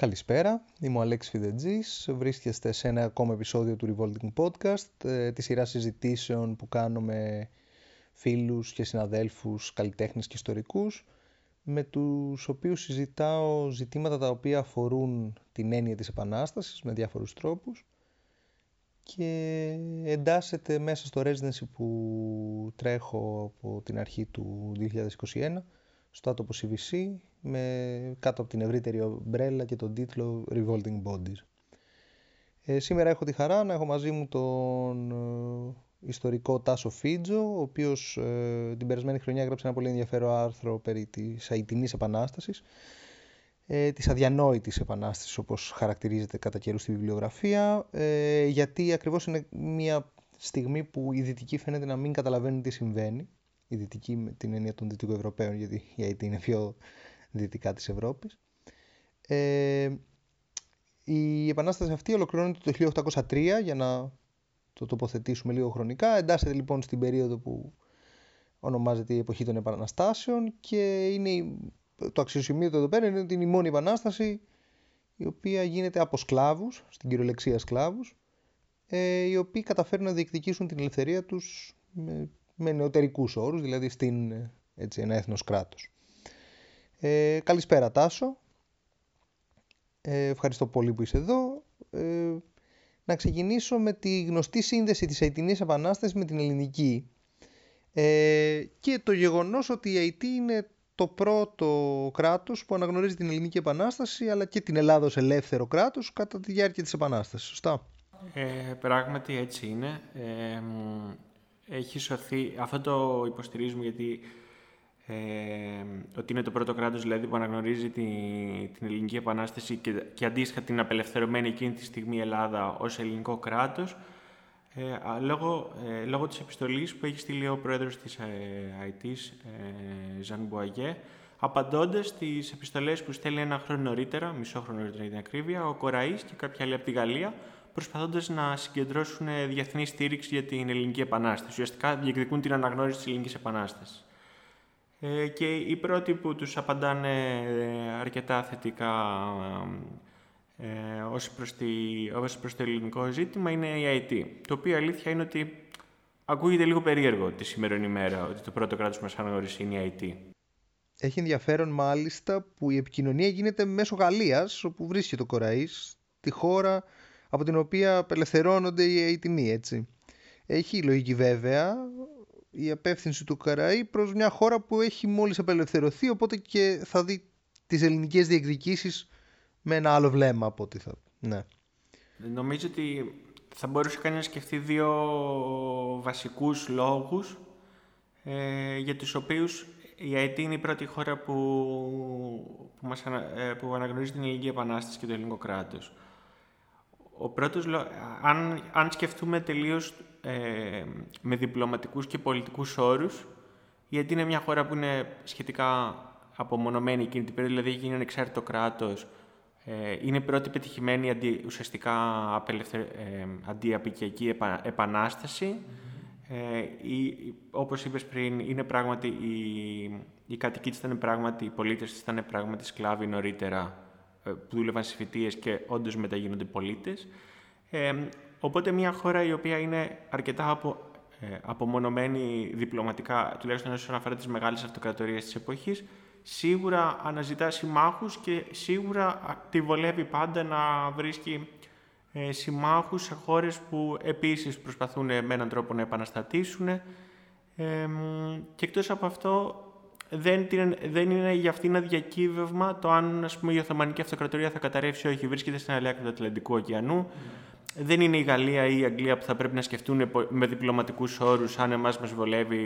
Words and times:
Καλησπέρα, 0.00 0.64
είμαι 0.80 0.98
ο 0.98 1.00
Αλέξης 1.00 1.30
Φιδετζής. 1.30 2.08
Βρίσκεστε 2.12 2.72
σε 2.72 2.88
ένα 2.88 3.04
ακόμα 3.04 3.34
επεισόδιο 3.34 3.76
του 3.76 3.96
Revolting 3.96 4.32
Podcast, 4.42 5.04
ε, 5.04 5.32
τη 5.32 5.42
σειρά 5.42 5.64
συζητήσεων 5.64 6.56
που 6.56 6.68
κάνω 6.68 7.00
με 7.00 7.50
φίλους 8.12 8.72
και 8.72 8.84
συναδέλφους, 8.84 9.72
καλλιτέχνες 9.72 10.26
και 10.26 10.34
ιστορικούς, 10.36 11.06
με 11.62 11.82
τους 11.82 12.48
οποίους 12.48 12.82
συζητάω 12.82 13.70
ζητήματα 13.70 14.18
τα 14.18 14.28
οποία 14.28 14.58
αφορούν 14.58 15.38
την 15.52 15.72
έννοια 15.72 15.94
της 15.94 16.08
Επανάστασης 16.08 16.82
με 16.82 16.92
διάφορους 16.92 17.32
τρόπους 17.32 17.86
και 19.02 19.78
εντάσσεται 20.04 20.78
μέσα 20.78 21.06
στο 21.06 21.22
residency 21.24 21.68
που 21.72 22.72
τρέχω 22.76 23.52
από 23.56 23.82
την 23.82 23.98
αρχή 23.98 24.26
του 24.26 24.72
2021 24.76 25.64
στο 26.10 26.30
άτομο 26.30 26.48
CVC 26.52 27.16
με, 27.40 28.16
κάτω 28.18 28.40
από 28.42 28.50
την 28.50 28.60
ευρύτερη 28.60 29.00
ομπρέλα 29.00 29.64
και 29.64 29.76
τον 29.76 29.94
τίτλο 29.94 30.44
Revolting 30.50 31.02
Bodies. 31.02 31.46
Ε, 32.64 32.78
σήμερα 32.78 33.10
έχω 33.10 33.24
τη 33.24 33.32
χαρά 33.32 33.64
να 33.64 33.74
έχω 33.74 33.84
μαζί 33.84 34.10
μου 34.10 34.28
τον 34.28 35.10
ε, 35.10 36.06
ιστορικό 36.06 36.60
Τάσο 36.60 36.90
Φίτζο, 36.90 37.56
ο 37.56 37.60
οποίος 37.60 38.16
ε, 38.16 38.74
την 38.78 38.86
περασμένη 38.86 39.18
χρονιά 39.18 39.42
έγραψε 39.42 39.66
ένα 39.66 39.74
πολύ 39.76 39.88
ενδιαφέρον 39.88 40.30
άρθρο 40.30 40.78
περί 40.78 41.06
της 41.06 41.50
Αιτινής 41.50 41.92
Επανάστασης, 41.92 42.62
ε, 43.66 43.92
της 43.92 44.08
αδιανόητης 44.08 44.78
επανάστασης 44.78 45.38
όπως 45.38 45.72
χαρακτηρίζεται 45.76 46.38
κατά 46.38 46.58
καιρούς 46.58 46.82
στη 46.82 46.92
βιβλιογραφία, 46.92 47.86
ε, 47.90 48.46
γιατί 48.46 48.92
ακριβώς 48.92 49.26
είναι 49.26 49.46
μια 49.50 50.12
στιγμή 50.36 50.84
που 50.84 51.12
οι 51.12 51.22
δυτικοί 51.22 51.58
φαίνεται 51.58 51.84
να 51.84 51.96
μην 51.96 52.12
καταλαβαίνουν 52.12 52.62
τι 52.62 52.70
συμβαίνει, 52.70 53.28
οι 53.68 53.76
δυτικοί 53.76 54.16
με 54.16 54.32
την 54.32 54.54
έννοια 54.54 54.74
των 54.74 54.90
δυτικοευρωπαίων, 54.90 55.54
γιατί 55.54 55.82
η 55.96 56.02
ΑΕΤ 56.02 56.22
είναι 56.22 56.38
πιο 56.38 56.76
δυτικά 57.30 57.72
της 57.72 57.88
Ευρώπης. 57.88 58.38
Ε, 59.26 59.90
η 61.04 61.48
επανάσταση 61.48 61.92
αυτή 61.92 62.14
ολοκληρώνεται 62.14 62.58
το 62.62 62.92
1803 63.30 63.60
για 63.62 63.74
να 63.74 64.12
το 64.72 64.86
τοποθετήσουμε 64.86 65.52
λίγο 65.52 65.70
χρονικά. 65.70 66.16
Εντάσσεται 66.16 66.52
λοιπόν 66.52 66.82
στην 66.82 66.98
περίοδο 66.98 67.38
που 67.38 67.72
ονομάζεται 68.60 69.14
η 69.14 69.18
εποχή 69.18 69.44
των 69.44 69.56
επαναστάσεων 69.56 70.54
και 70.60 71.08
είναι, 71.08 71.56
το 72.12 72.20
αξιοσημείωτο 72.20 72.76
εδώ 72.76 72.88
πέρα 72.88 73.06
είναι 73.06 73.20
ότι 73.20 73.34
είναι 73.34 73.44
η 73.44 73.46
μόνη 73.46 73.68
επανάσταση 73.68 74.40
η 75.16 75.26
οποία 75.26 75.62
γίνεται 75.62 76.00
από 76.00 76.16
σκλάβους, 76.16 76.84
στην 76.88 77.08
κυριολεξία 77.08 77.58
σκλάβους, 77.58 78.16
ε, 78.86 79.20
οι 79.20 79.36
οποίοι 79.36 79.62
καταφέρουν 79.62 80.04
να 80.04 80.12
διεκδικήσουν 80.12 80.66
την 80.66 80.78
ελευθερία 80.78 81.24
τους 81.24 81.76
με, 81.92 82.30
με 82.58 82.72
νεωτερικούς 82.72 83.36
όρους, 83.36 83.60
δηλαδή 83.60 83.88
στην 83.88 84.32
έτσι, 84.74 85.00
ένα 85.00 85.14
έθνος 85.14 85.44
κράτος. 85.44 85.92
Ε, 86.98 87.38
καλησπέρα 87.44 87.92
Τάσο. 87.92 88.36
Ε, 90.00 90.26
ευχαριστώ 90.26 90.66
πολύ 90.66 90.92
που 90.92 91.02
είσαι 91.02 91.16
εδώ. 91.16 91.62
Ε, 91.90 92.34
να 93.04 93.16
ξεκινήσω 93.16 93.78
με 93.78 93.92
τη 93.92 94.22
γνωστή 94.22 94.62
σύνδεση 94.62 95.06
της 95.06 95.20
Αιτινής 95.20 95.60
Επανάστασης 95.60 96.14
με 96.14 96.24
την 96.24 96.38
ελληνική 96.38 97.10
ε, 97.92 98.62
και 98.80 99.00
το 99.02 99.12
γεγονός 99.12 99.70
ότι 99.70 99.90
η 99.90 99.98
Αιτή 99.98 100.26
είναι 100.26 100.68
το 100.94 101.06
πρώτο 101.06 102.10
κράτος 102.14 102.64
που 102.64 102.74
αναγνωρίζει 102.74 103.14
την 103.14 103.28
Ελληνική 103.28 103.58
Επανάσταση 103.58 104.28
αλλά 104.28 104.44
και 104.44 104.60
την 104.60 104.76
Ελλάδα 104.76 105.06
ως 105.06 105.16
ελεύθερο 105.16 105.66
κράτος 105.66 106.12
κατά 106.12 106.40
τη 106.40 106.52
διάρκεια 106.52 106.82
της 106.82 106.92
Επανάστασης. 106.92 107.48
Σωστά. 107.48 107.86
Ε, 108.34 108.74
πράγματι 108.80 109.36
έτσι 109.36 109.66
είναι. 109.66 110.00
Ε, 110.14 110.62
έχει 111.68 111.98
σωθεί, 111.98 112.52
αυτό 112.58 112.80
το 112.80 113.24
υποστηρίζουμε 113.26 113.82
γιατί 113.82 114.20
ε, 115.06 115.14
ότι 116.18 116.32
είναι 116.32 116.42
το 116.42 116.50
πρώτο 116.50 116.74
κράτος 116.74 117.02
δηλαδή, 117.02 117.26
που 117.26 117.36
αναγνωρίζει 117.36 117.90
την, 117.90 118.08
την 118.78 118.86
Ελληνική 118.86 119.16
Επανάσταση 119.16 119.76
και, 119.76 119.92
και 120.14 120.24
αντίστοιχα 120.24 120.60
την 120.60 120.80
απελευθερωμένη 120.80 121.48
εκείνη 121.48 121.72
τη 121.72 121.84
στιγμή 121.84 122.20
Ελλάδα 122.20 122.76
ως 122.78 122.98
ελληνικό 122.98 123.36
κράτος 123.36 123.96
ε, 124.74 125.20
λόγω, 125.20 125.72
ε, 125.88 126.04
λόγω 126.04 126.26
της 126.26 126.40
επιστολής 126.40 126.94
που 126.94 127.06
έχει 127.06 127.18
στείλει 127.18 127.48
ο 127.48 127.58
πρόεδρος 127.58 127.96
της 127.96 128.16
ε, 128.16 128.24
ΑΕΤ, 128.80 129.04
ε, 129.04 130.22
Ζαν 130.22 130.40
Μπουαγέ, 130.40 130.96
απαντώντας 131.38 132.06
στις 132.06 132.52
επιστολές 132.52 133.02
που 133.02 133.12
στέλνει 133.12 133.40
ένα 133.40 133.58
χρόνο 133.58 133.82
νωρίτερα, 133.82 134.32
μισό 134.32 134.60
χρόνο 134.60 134.78
νωρίτερα 134.78 135.02
για 135.02 135.10
την 135.10 135.18
ακρίβεια, 135.18 135.68
ο 135.68 135.74
Κοραής 135.74 136.22
και 136.22 136.32
κάποια 136.36 136.64
άλλοι 136.64 136.74
από 136.74 136.84
τη 136.84 136.90
Γαλλία, 136.90 137.34
προσπαθώντας 137.78 138.28
να 138.28 138.56
συγκεντρώσουν 138.56 139.28
διεθνή 139.48 139.86
στήριξη 139.86 140.28
για 140.32 140.42
την 140.42 140.68
Ελληνική 140.68 141.00
Επανάσταση. 141.00 141.50
Ουσιαστικά 141.50 141.96
διεκδικούν 141.96 142.40
την 142.40 142.52
αναγνώριση 142.52 142.96
της 142.96 143.06
Ελληνικής 143.06 143.34
Επανάστασης. 143.34 144.04
Ε, 145.00 145.28
και 145.28 145.56
οι 145.56 145.76
πρώτοι 145.76 146.14
που 146.14 146.34
τους 146.34 146.56
απαντάνε 146.56 147.40
ε, 147.40 147.90
αρκετά 148.00 148.42
θετικά 148.42 148.92
ε, 150.56 151.02
ως, 151.10 151.30
προς 151.30 151.52
τη, 151.52 151.66
ως 152.14 152.38
προς 152.38 152.56
το 152.56 152.62
ελληνικό 152.62 153.10
ζήτημα 153.10 153.50
είναι 153.50 153.66
η 153.66 154.06
IT. 154.10 154.24
Το 154.46 154.54
οποίο 154.54 154.76
αλήθεια 154.76 155.10
είναι 155.10 155.22
ότι 155.22 155.54
ακούγεται 156.24 156.64
λίγο 156.64 156.82
περίεργο 156.82 157.30
τη 157.30 157.44
σημερινή 157.44 157.86
ημέρα 157.86 158.24
ότι 158.24 158.40
το 158.40 158.50
πρώτο 158.50 158.76
κράτος 158.76 158.96
που 158.96 159.02
μας 159.02 159.14
αναγνωρίσει 159.18 159.62
είναι 159.62 159.74
η 159.74 159.94
IT. 159.98 160.12
Έχει 161.00 161.18
ενδιαφέρον 161.18 161.68
μάλιστα 161.68 162.46
που 162.56 162.70
η 162.70 162.76
επικοινωνία 162.76 163.28
γίνεται 163.28 163.64
μέσω 163.64 163.94
Γαλλίας, 163.94 164.64
όπου 164.64 164.86
βρίσκεται 164.86 165.22
το 165.22 165.26
Κοραής, 165.26 165.96
τη 166.20 166.30
χώρα 166.30 166.84
από 167.28 167.44
την 167.44 167.56
οποία 167.56 167.96
απελευθερώνονται 167.96 168.84
οι 168.84 169.02
Αιτινοί, 169.02 169.50
έτσι. 169.50 169.88
Έχει 170.46 170.82
λογική 170.82 171.14
βέβαια, 171.14 171.76
η 172.50 172.70
απεύθυνση 172.70 173.24
του 173.24 173.36
Καραή 173.36 173.84
προς 173.84 174.14
μια 174.14 174.30
χώρα 174.30 174.60
που 174.60 174.80
έχει 174.80 175.06
μόλις 175.06 175.38
απελευθερωθεί 175.38 176.08
οπότε 176.08 176.36
και 176.36 176.82
θα 176.84 177.04
δει 177.04 177.28
τις 177.66 177.82
ελληνικές 177.82 178.26
διεκδικήσεις 178.26 179.08
με 179.62 179.76
ένα 179.76 179.94
άλλο 179.94 180.10
βλέμμα 180.10 180.46
από 180.46 180.62
ό,τι 180.62 180.78
θα... 180.78 180.92
Ναι. 181.18 181.44
Νομίζω 182.16 182.66
ότι 182.66 183.14
θα 183.54 183.66
μπορούσε 183.66 183.98
κανείς 183.98 184.16
να 184.16 184.22
σκεφτεί 184.22 184.58
δύο 184.58 184.90
βασικούς 186.02 186.68
λόγους 186.68 187.38
ε, 188.24 188.78
για 188.78 188.96
τους 188.96 189.14
οποίους 189.14 189.66
η 189.96 190.14
ΑΕΤ 190.14 190.38
είναι 190.38 190.54
η 190.54 190.58
πρώτη 190.58 190.86
χώρα 190.86 191.18
που, 191.18 191.34
που, 192.80 192.86
μας, 192.86 193.04
ε, 193.36 193.54
που 193.54 193.74
αναγνωρίζει 193.74 194.12
την 194.12 194.22
Ελληνική 194.22 194.48
Επανάσταση 194.48 194.98
και 194.98 195.06
το 195.06 195.12
ελληνικό 195.12 195.36
κράτος. 195.36 195.92
Ο 197.18 197.28
πρώτος, 197.28 197.66
αν, 198.22 198.60
αν 198.72 198.90
σκεφτούμε 198.90 199.40
τελείως 199.40 199.94
ε, 200.20 200.84
με 201.20 201.36
διπλωματικούς 201.36 202.06
και 202.06 202.18
πολιτικούς 202.18 202.78
όρους, 202.78 203.26
γιατί 203.88 204.12
είναι 204.12 204.24
μια 204.24 204.38
χώρα 204.38 204.66
που 204.66 204.74
είναι 204.74 205.16
σχετικά 205.24 205.94
απομονωμένη 206.36 207.02
εκείνη 207.02 207.24
την 207.24 207.34
περίοδο, 207.34 207.54
δηλαδή 207.56 207.74
έχει 207.74 207.84
γίνει 207.84 207.94
ανεξάρτητο 207.94 208.42
κράτος, 208.42 209.06
ε, 209.64 209.96
είναι 210.02 210.20
πρώτη 210.20 210.50
πετυχημένη 210.50 211.10
αντι, 211.10 211.42
ουσιαστικά 211.46 211.94
απελευθε, 212.34 212.78
ε, 212.78 213.26
αντιαπικιακή 213.44 214.34
επανάσταση. 214.62 215.56
Ε, 216.28 216.88
η, 216.88 217.34
όπως 217.50 217.84
είπες 217.84 218.04
πριν, 218.04 218.38
είναι 218.38 218.64
πράγματι, 218.64 219.06
οι, 219.06 220.04
οι 220.26 220.36
κατοικοί 220.36 220.70
της 220.70 220.78
ήταν 220.78 220.98
πράγματι, 220.98 221.44
οι 221.44 221.50
πολίτες 221.50 221.92
της 221.92 222.00
ήταν 222.00 222.24
πράγματι 222.30 222.64
σκλάβοι 222.64 223.06
νωρίτερα 223.06 223.60
ε, 223.60 223.87
που 224.32 224.56
δούλευαν 224.56 224.82
στις 224.82 224.96
φοιτίες 224.96 225.36
και 225.36 225.60
όντως 225.66 225.96
μεταγίνονται 225.96 226.44
πολίτες. 226.44 227.08
Ε, 227.70 227.94
οπότε 228.40 228.70
μια 228.70 228.92
χώρα 228.92 229.22
η 229.22 229.32
οποία 229.32 229.58
είναι 229.58 229.98
αρκετά 230.10 230.50
απο, 230.50 230.90
ε, 231.20 231.26
απομονωμένη 231.42 232.50
διπλωματικά, 232.54 233.36
τουλάχιστον 233.40 233.72
όσον 233.72 233.94
αφορά 233.94 234.14
τις 234.14 234.26
μεγάλες 234.26 234.62
αυτοκρατορίες 234.62 235.24
της 235.24 235.34
εποχής, 235.34 235.84
σίγουρα 236.22 237.00
αναζητά 237.02 237.50
συμμάχους 237.50 238.16
και 238.16 238.44
σίγουρα 238.50 239.20
τη 239.50 239.60
βολεύει 239.60 240.04
πάντα 240.04 240.42
να 240.42 240.90
βρίσκει 240.90 241.48
ε, 242.12 242.32
συμμάχους 242.32 243.02
σε 243.02 243.14
χώρες 243.14 243.58
που 243.70 243.96
επίσης 244.02 244.58
προσπαθούν 244.58 245.06
με 245.06 245.34
έναν 245.34 245.48
τρόπο 245.48 245.74
να 245.74 245.82
επαναστατήσουν. 245.82 246.68
Ε, 246.68 246.82
και 248.54 248.64
εκτός 248.64 248.90
από 248.90 249.06
αυτό 249.06 249.62
δεν, 250.10 250.46
δεν 250.90 251.10
είναι 251.10 251.32
για 251.32 251.50
αυτήν 251.50 251.74
ένα 251.74 251.86
διακύβευμα 251.86 252.78
το 252.78 252.90
αν 252.90 253.24
ας 253.24 253.38
πούμε, 253.38 253.52
η 253.52 253.58
Οθωμανική 253.58 254.00
Αυτοκρατορία 254.00 254.50
θα 254.50 254.58
καταρρεύσει 254.58 255.08
ή 255.08 255.10
όχι. 255.10 255.26
Βρίσκεται 255.26 255.58
στην 255.58 255.74
αλέα 255.74 255.94
του 255.94 256.08
Ατλαντικού 256.08 256.54
ωκεανού. 256.54 257.10
Δεν 257.80 258.00
είναι 258.00 258.16
η 258.16 258.22
Γαλλία 258.22 258.66
ή 258.66 258.78
η 258.78 258.84
Αγγλία 258.84 259.18
που 259.18 259.24
θα 259.24 259.34
πρέπει 259.34 259.54
να 259.54 259.62
σκεφτούν 259.62 260.10
με 260.28 260.46
διπλωματικούς 260.46 261.20
όρους 261.20 261.58
αν 261.58 261.72
εμάς 261.72 261.98
μας 262.00 262.12
βολεύει 262.12 262.60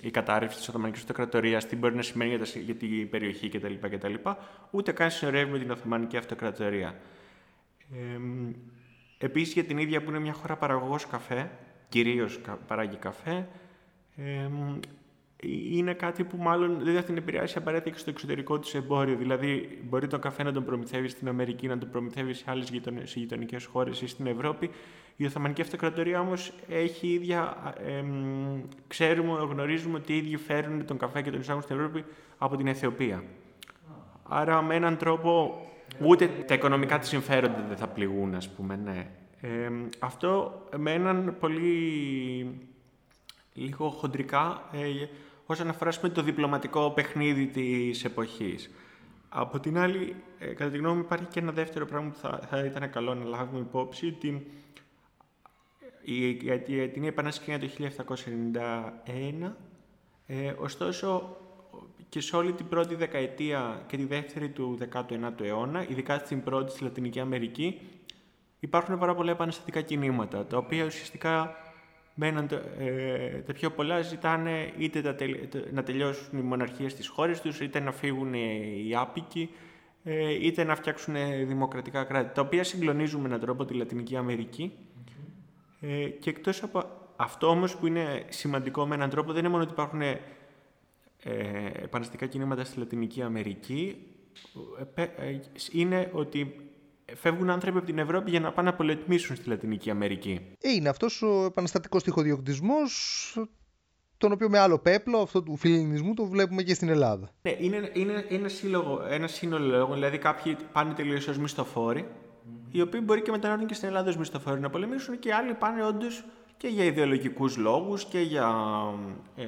η 0.00 0.10
κατάρρευση 0.10 0.58
της 0.58 0.68
Οθωμανικής 0.68 1.00
Αυτοκρατορίας, 1.00 1.66
τι 1.66 1.76
μπορεί 1.76 1.94
να 1.94 2.02
σημαίνει 2.02 2.38
για 2.64 2.74
την 2.74 3.08
περιοχή 3.08 3.48
κτλ. 3.48 3.74
κτλ. 3.80 4.14
Ούτε 4.70 4.92
καν 4.92 5.10
συνορεύει 5.10 5.50
με 5.50 5.58
την 5.58 5.70
Οθωμανική 5.70 6.16
Αυτοκρατορία. 6.16 6.94
Ε, 7.92 8.18
Επίσης 9.18 9.52
για 9.54 9.64
την 9.64 9.78
ίδια 9.78 10.02
που 10.02 10.10
είναι 10.10 10.18
μια 10.18 10.32
χώρα 10.32 10.56
παραγωγός 10.56 11.06
καφέ, 11.06 11.50
κυρίως 11.88 12.40
παράγει 12.66 12.96
καφέ, 12.96 13.48
ε, 14.16 14.48
είναι 15.70 15.94
κάτι 15.94 16.24
που 16.24 16.36
μάλλον 16.36 16.78
δεν 16.82 16.94
θα 16.94 17.02
την 17.02 17.16
επηρεάσει 17.16 17.58
απαραίτητα 17.58 17.90
και 17.90 17.98
στο 17.98 18.10
εξωτερικό 18.10 18.58
του 18.58 18.76
εμπόριο. 18.76 19.16
Δηλαδή, 19.16 19.78
μπορεί 19.82 20.06
τον 20.06 20.20
καφέ 20.20 20.42
να 20.42 20.52
τον 20.52 20.64
προμηθεύεις 20.64 21.10
στην 21.10 21.28
Αμερική, 21.28 21.66
να 21.66 21.78
τον 21.78 21.90
προμηθεύεις 21.90 22.38
σε 22.38 22.44
άλλες 22.46 22.70
γειτονικές 23.14 23.64
χώρες 23.64 24.00
ή 24.00 24.06
στην 24.06 24.26
Ευρώπη. 24.26 24.70
Η 25.16 25.24
Οθωμανική 25.24 25.60
Αυτοκρατορία 25.60 26.20
όμως 26.20 26.52
έχει 26.68 27.08
ίδια. 27.08 27.74
Ε, 27.86 28.04
ξέρουμε, 28.86 29.32
γνωρίζουμε 29.50 29.96
ότι 29.96 30.12
οι 30.12 30.16
ίδιοι 30.16 30.36
φέρνουν 30.36 30.86
τον 30.86 30.98
καφέ 30.98 31.22
και 31.22 31.30
τον 31.30 31.40
εισάγουν 31.40 31.62
στην 31.62 31.76
Ευρώπη 31.76 32.04
από 32.38 32.56
την 32.56 32.66
Αιθιοπία. 32.66 33.22
Άρα, 34.22 34.62
με 34.62 34.74
έναν 34.74 34.96
τρόπο 34.96 35.60
Ούτε 36.00 36.26
τα 36.26 36.54
οικονομικά 36.54 36.98
της 36.98 37.08
συμφέροντα 37.08 37.64
δεν 37.68 37.76
θα 37.76 37.88
πληγούν, 37.88 38.34
ας 38.34 38.48
πούμε, 38.48 38.76
ναι. 38.76 39.06
Ε, 39.40 39.70
αυτό 39.98 40.62
με 40.76 40.92
έναν 40.92 41.36
πολύ 41.40 42.60
λίγο 43.52 43.88
χοντρικά 43.90 44.62
ε, 44.72 45.06
όσον 45.46 45.68
αφορά 45.68 45.90
το 46.12 46.22
διπλωματικό 46.22 46.90
παιχνίδι 46.90 47.46
της 47.46 48.04
εποχής. 48.04 48.70
Από 49.28 49.60
την 49.60 49.78
άλλη, 49.78 50.16
ε, 50.38 50.46
κατά 50.46 50.70
τη 50.70 50.78
γνώμη 50.78 50.96
μου, 50.96 51.00
υπάρχει 51.00 51.24
και 51.24 51.40
ένα 51.40 51.52
δεύτερο 51.52 51.86
πράγμα 51.86 52.10
που 52.10 52.18
θα, 52.18 52.40
θα 52.50 52.64
ήταν 52.64 52.90
καλό 52.90 53.14
να 53.14 53.24
λάβουμε 53.24 53.60
υπόψη, 53.60 54.06
ότι 54.06 54.46
η, 56.02 56.28
η, 56.28 56.62
η 56.66 56.80
Αιτινή 56.80 57.06
Επανάσταση 57.06 57.50
είναι 57.50 57.90
το 57.96 58.14
1791, 59.44 59.50
ε, 60.26 60.52
ωστόσο 60.58 61.36
και 62.08 62.20
σε 62.20 62.36
όλη 62.36 62.52
την 62.52 62.68
πρώτη 62.68 62.94
δεκαετία 62.94 63.84
και 63.86 63.96
τη 63.96 64.04
δεύτερη 64.04 64.48
του 64.48 64.78
19ου 64.92 65.40
αιώνα, 65.40 65.88
ειδικά 65.88 66.18
στην 66.18 66.42
πρώτη 66.42 66.70
στη 66.70 66.84
Λατινική 66.84 67.20
Αμερική, 67.20 67.80
υπάρχουν 68.60 68.98
πάρα 68.98 69.14
πολλά 69.14 69.30
επαναστατικά 69.30 69.80
κινήματα, 69.80 70.46
τα 70.46 70.56
οποία 70.56 70.84
ουσιαστικά 70.84 71.56
μέναν, 72.14 72.48
ε, 72.78 73.28
τα 73.28 73.52
πιο 73.52 73.70
πολλά 73.70 74.00
ζητάνε 74.00 74.72
είτε 74.78 75.00
τα, 75.02 75.14
να 75.72 75.82
τελειώσουν 75.82 76.38
οι 76.38 76.42
μοναρχίες 76.42 76.92
στις 76.92 77.08
χώρες 77.08 77.40
τους, 77.40 77.60
είτε 77.60 77.80
να 77.80 77.92
φύγουν 77.92 78.34
οι 78.34 78.92
άπικοι, 78.96 79.50
ε, 80.04 80.32
είτε 80.32 80.64
να 80.64 80.74
φτιάξουν 80.74 81.14
δημοκρατικά 81.46 82.04
κράτη, 82.04 82.34
τα 82.34 82.40
οποία 82.40 82.64
συγκλονίζουν 82.64 83.20
με 83.20 83.26
έναν 83.26 83.40
τρόπο 83.40 83.64
τη 83.64 83.74
Λατινική 83.74 84.16
Αμερική. 84.16 84.72
Ε, 85.80 86.08
και 86.08 86.30
εκτός 86.30 86.62
από 86.62 86.84
αυτό 87.16 87.46
όμως 87.46 87.76
που 87.76 87.86
είναι 87.86 88.24
σημαντικό 88.28 88.86
με 88.86 88.94
έναν 88.94 89.10
τρόπο, 89.10 89.32
δεν 89.32 89.40
είναι 89.40 89.48
μόνο 89.48 89.62
ότι 89.62 89.72
υπάρχουν 89.72 90.00
ε, 90.00 90.18
επαναστατικά 91.82 92.26
κινήματα 92.26 92.64
στη 92.64 92.78
Λατινική 92.78 93.22
Αμερική, 93.22 93.96
ε, 94.94 95.02
ε, 95.02 95.40
είναι 95.72 96.10
ότι 96.12 96.56
φεύγουν 97.14 97.50
άνθρωποι 97.50 97.76
από 97.76 97.86
την 97.86 97.98
Ευρώπη 97.98 98.30
για 98.30 98.40
να 98.40 98.52
πάνε 98.52 98.70
να 98.70 98.76
πολεμήσουν 98.76 99.36
στη 99.36 99.48
Λατινική 99.48 99.90
Αμερική. 99.90 100.40
Ε, 100.60 100.70
είναι 100.70 100.88
αυτός 100.88 101.22
ο 101.22 101.44
επαναστατικός 101.44 102.02
τυχοδιοκτισμός 102.02 102.92
τον 104.18 104.32
οποίο 104.32 104.48
με 104.48 104.58
άλλο 104.58 104.78
πέπλο, 104.78 105.18
αυτό 105.18 105.42
του 105.42 105.56
φιλινισμού, 105.56 106.14
το 106.14 106.24
βλέπουμε 106.24 106.62
και 106.62 106.74
στην 106.74 106.88
Ελλάδα. 106.88 107.30
Ναι, 107.42 107.56
είναι, 107.58 107.90
είναι 107.92 108.24
ένα, 108.28 108.48
σύλλογο, 108.48 109.02
ένα 109.08 109.26
σύνολο 109.26 109.76
λόγων. 109.76 109.94
Δηλαδή, 109.94 110.18
κάποιοι 110.18 110.56
πάνε 110.72 110.92
τελείως 110.92 111.28
ως 111.28 111.38
μισθοφόροι, 111.38 112.06
mm-hmm. 112.06 112.68
οι 112.70 112.80
οποίοι 112.80 113.00
μπορεί 113.04 113.22
και 113.22 113.30
μετά 113.30 113.46
να 113.46 113.52
έρθουν 113.52 113.68
και 113.68 113.74
στην 113.74 113.88
Ελλάδα 113.88 114.08
ως 114.08 114.16
μισθοφόροι 114.16 114.60
να 114.60 114.70
πολεμήσουν, 114.70 115.18
και 115.18 115.34
άλλοι 115.34 115.54
πάνε 115.54 115.84
όντως 115.84 116.24
και 116.56 116.68
για 116.68 116.84
ιδεολογικούς 116.84 117.56
λόγους 117.56 118.04
και 118.04 118.20
για. 118.20 118.54
Ε, 119.36 119.44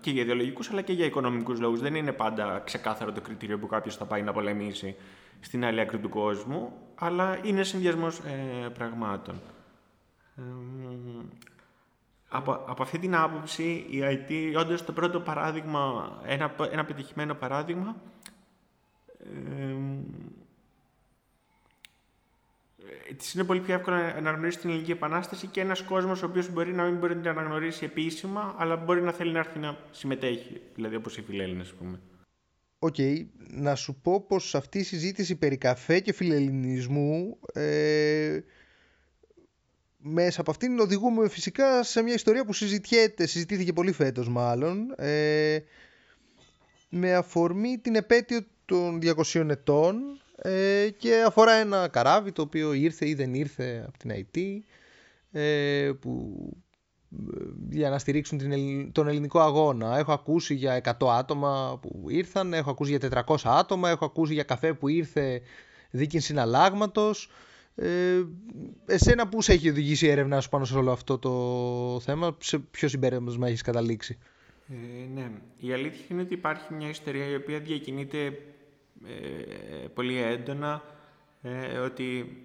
και 0.00 0.10
για 0.10 0.22
ιδεολογικούς 0.22 0.70
αλλά 0.70 0.82
και 0.82 0.92
για 0.92 1.04
οικονομικούς 1.04 1.60
λόγους. 1.60 1.80
Δεν 1.80 1.94
είναι 1.94 2.12
πάντα 2.12 2.62
ξεκάθαρο 2.64 3.12
το 3.12 3.20
κριτήριο 3.20 3.58
που 3.58 3.66
κάποιος 3.66 3.96
θα 3.96 4.04
πάει 4.04 4.22
να 4.22 4.32
πολεμήσει 4.32 4.96
στην 5.42 5.64
άλλη 5.64 5.80
άκρη 5.80 5.98
του 5.98 6.08
κόσμου, 6.08 6.72
αλλά 6.94 7.38
είναι 7.42 7.62
συνδυασμός 7.62 8.18
ε, 8.18 8.68
πραγμάτων. 8.68 9.40
Ε, 10.36 10.42
από, 12.28 12.52
από 12.52 12.82
αυτή 12.82 12.98
την 12.98 13.14
άποψη, 13.14 13.86
η 13.90 14.00
IT, 14.02 14.58
όντως 14.58 14.84
το 14.84 14.92
πρώτο 14.92 15.20
παράδειγμα, 15.20 16.12
ένα, 16.26 16.54
ένα 16.70 16.84
πετυχημένο 16.84 17.34
παράδειγμα, 17.34 17.96
ε, 19.18 19.76
της 23.16 23.34
είναι 23.34 23.44
πολύ 23.44 23.60
πιο 23.60 23.74
εύκολο 23.74 23.96
να 23.96 24.02
αναγνωρίσει 24.02 24.58
την 24.58 24.70
Ελληνική 24.70 24.90
Επανάσταση 24.90 25.46
και 25.46 25.60
ένας 25.60 25.82
κόσμος 25.82 26.22
ο 26.22 26.26
οποίος 26.26 26.50
μπορεί 26.50 26.74
να 26.74 26.84
μην 26.84 26.96
μπορεί 26.96 27.14
να 27.14 27.20
την 27.20 27.30
αναγνωρίσει 27.30 27.84
επίσημα, 27.84 28.54
αλλά 28.58 28.76
μπορεί 28.76 29.02
να 29.02 29.12
θέλει 29.12 29.32
να 29.32 29.38
έρθει 29.38 29.58
να 29.58 29.76
συμμετέχει, 29.90 30.60
δηλαδή 30.74 30.96
όπως 30.96 31.16
οι 31.16 31.22
φιλέλληνες, 31.22 31.66
ας 31.66 31.72
πούμε. 31.72 32.00
OK, 32.84 32.94
okay. 32.98 33.24
να 33.50 33.74
σου 33.74 33.94
πω 34.02 34.20
πως 34.20 34.54
αυτή 34.54 34.78
η 34.78 34.82
συζήτηση 34.82 35.34
περί 35.36 35.56
καφέ 35.56 36.00
και 36.00 36.12
φιλελληνισμού 36.12 37.38
ε, 37.52 38.38
μέσα 39.98 40.40
από 40.40 40.50
αυτήν 40.50 40.78
οδηγούμε 40.78 41.28
φυσικά 41.28 41.82
σε 41.82 42.02
μια 42.02 42.14
ιστορία 42.14 42.44
που 42.44 42.52
συζητιέται, 42.52 43.26
συζητήθηκε 43.26 43.72
πολύ 43.72 43.92
φέτος 43.92 44.28
μάλλον 44.28 44.94
ε, 44.96 45.58
με 46.88 47.14
αφορμή 47.14 47.78
την 47.78 47.94
επέτειο 47.94 48.40
των 48.64 49.00
200 49.32 49.48
ετών 49.48 50.20
ε, 50.36 50.88
και 50.96 51.22
αφορά 51.26 51.52
ένα 51.52 51.88
καράβι 51.88 52.32
το 52.32 52.42
οποίο 52.42 52.72
ήρθε 52.72 53.08
ή 53.08 53.14
δεν 53.14 53.34
ήρθε 53.34 53.84
από 53.88 53.98
την 53.98 54.10
Αϊτή 54.32 54.58
ε, 55.32 55.90
που 56.00 56.36
για 57.70 57.90
να 57.90 57.98
στηρίξουν 57.98 58.38
την, 58.38 58.92
τον 58.92 59.08
ελληνικό 59.08 59.40
αγώνα. 59.40 59.98
Έχω 59.98 60.12
ακούσει 60.12 60.54
για 60.54 60.80
100 60.98 61.08
άτομα 61.08 61.78
που 61.82 62.04
ήρθαν, 62.08 62.52
έχω 62.52 62.70
ακούσει 62.70 62.96
για 62.96 63.24
400 63.26 63.36
άτομα, 63.44 63.90
έχω 63.90 64.04
ακούσει 64.04 64.32
για 64.34 64.42
καφέ 64.42 64.72
που 64.72 64.88
ήρθε 64.88 65.42
δίκην 65.90 66.20
συναλλάγματος. 66.20 67.30
Ε, 67.74 68.22
εσένα 68.86 69.28
πού 69.28 69.42
σε 69.42 69.52
έχει 69.52 69.70
οδηγήσει 69.70 70.06
η 70.06 70.08
έρευνά 70.08 70.40
σου 70.40 70.48
πάνω 70.48 70.64
σε 70.64 70.76
όλο 70.76 70.92
αυτό 70.92 71.18
το 71.18 72.00
θέμα, 72.00 72.36
σε 72.40 72.58
ποιο 72.58 72.88
συμπέρασμα 72.88 73.48
έχεις 73.48 73.62
καταλήξει; 73.62 74.18
Ε, 74.68 75.06
ναι, 75.14 75.30
η 75.58 75.72
αλήθεια 75.72 76.04
είναι 76.08 76.22
ότι 76.22 76.34
υπάρχει 76.34 76.74
μια 76.74 76.88
ιστορία 76.88 77.26
η 77.26 77.34
οποία 77.34 77.58
διακινείται 77.58 78.26
ε, 79.06 79.86
πολύ 79.94 80.16
έντονα, 80.22 80.82
ε, 81.42 81.78
ότι 81.78 82.36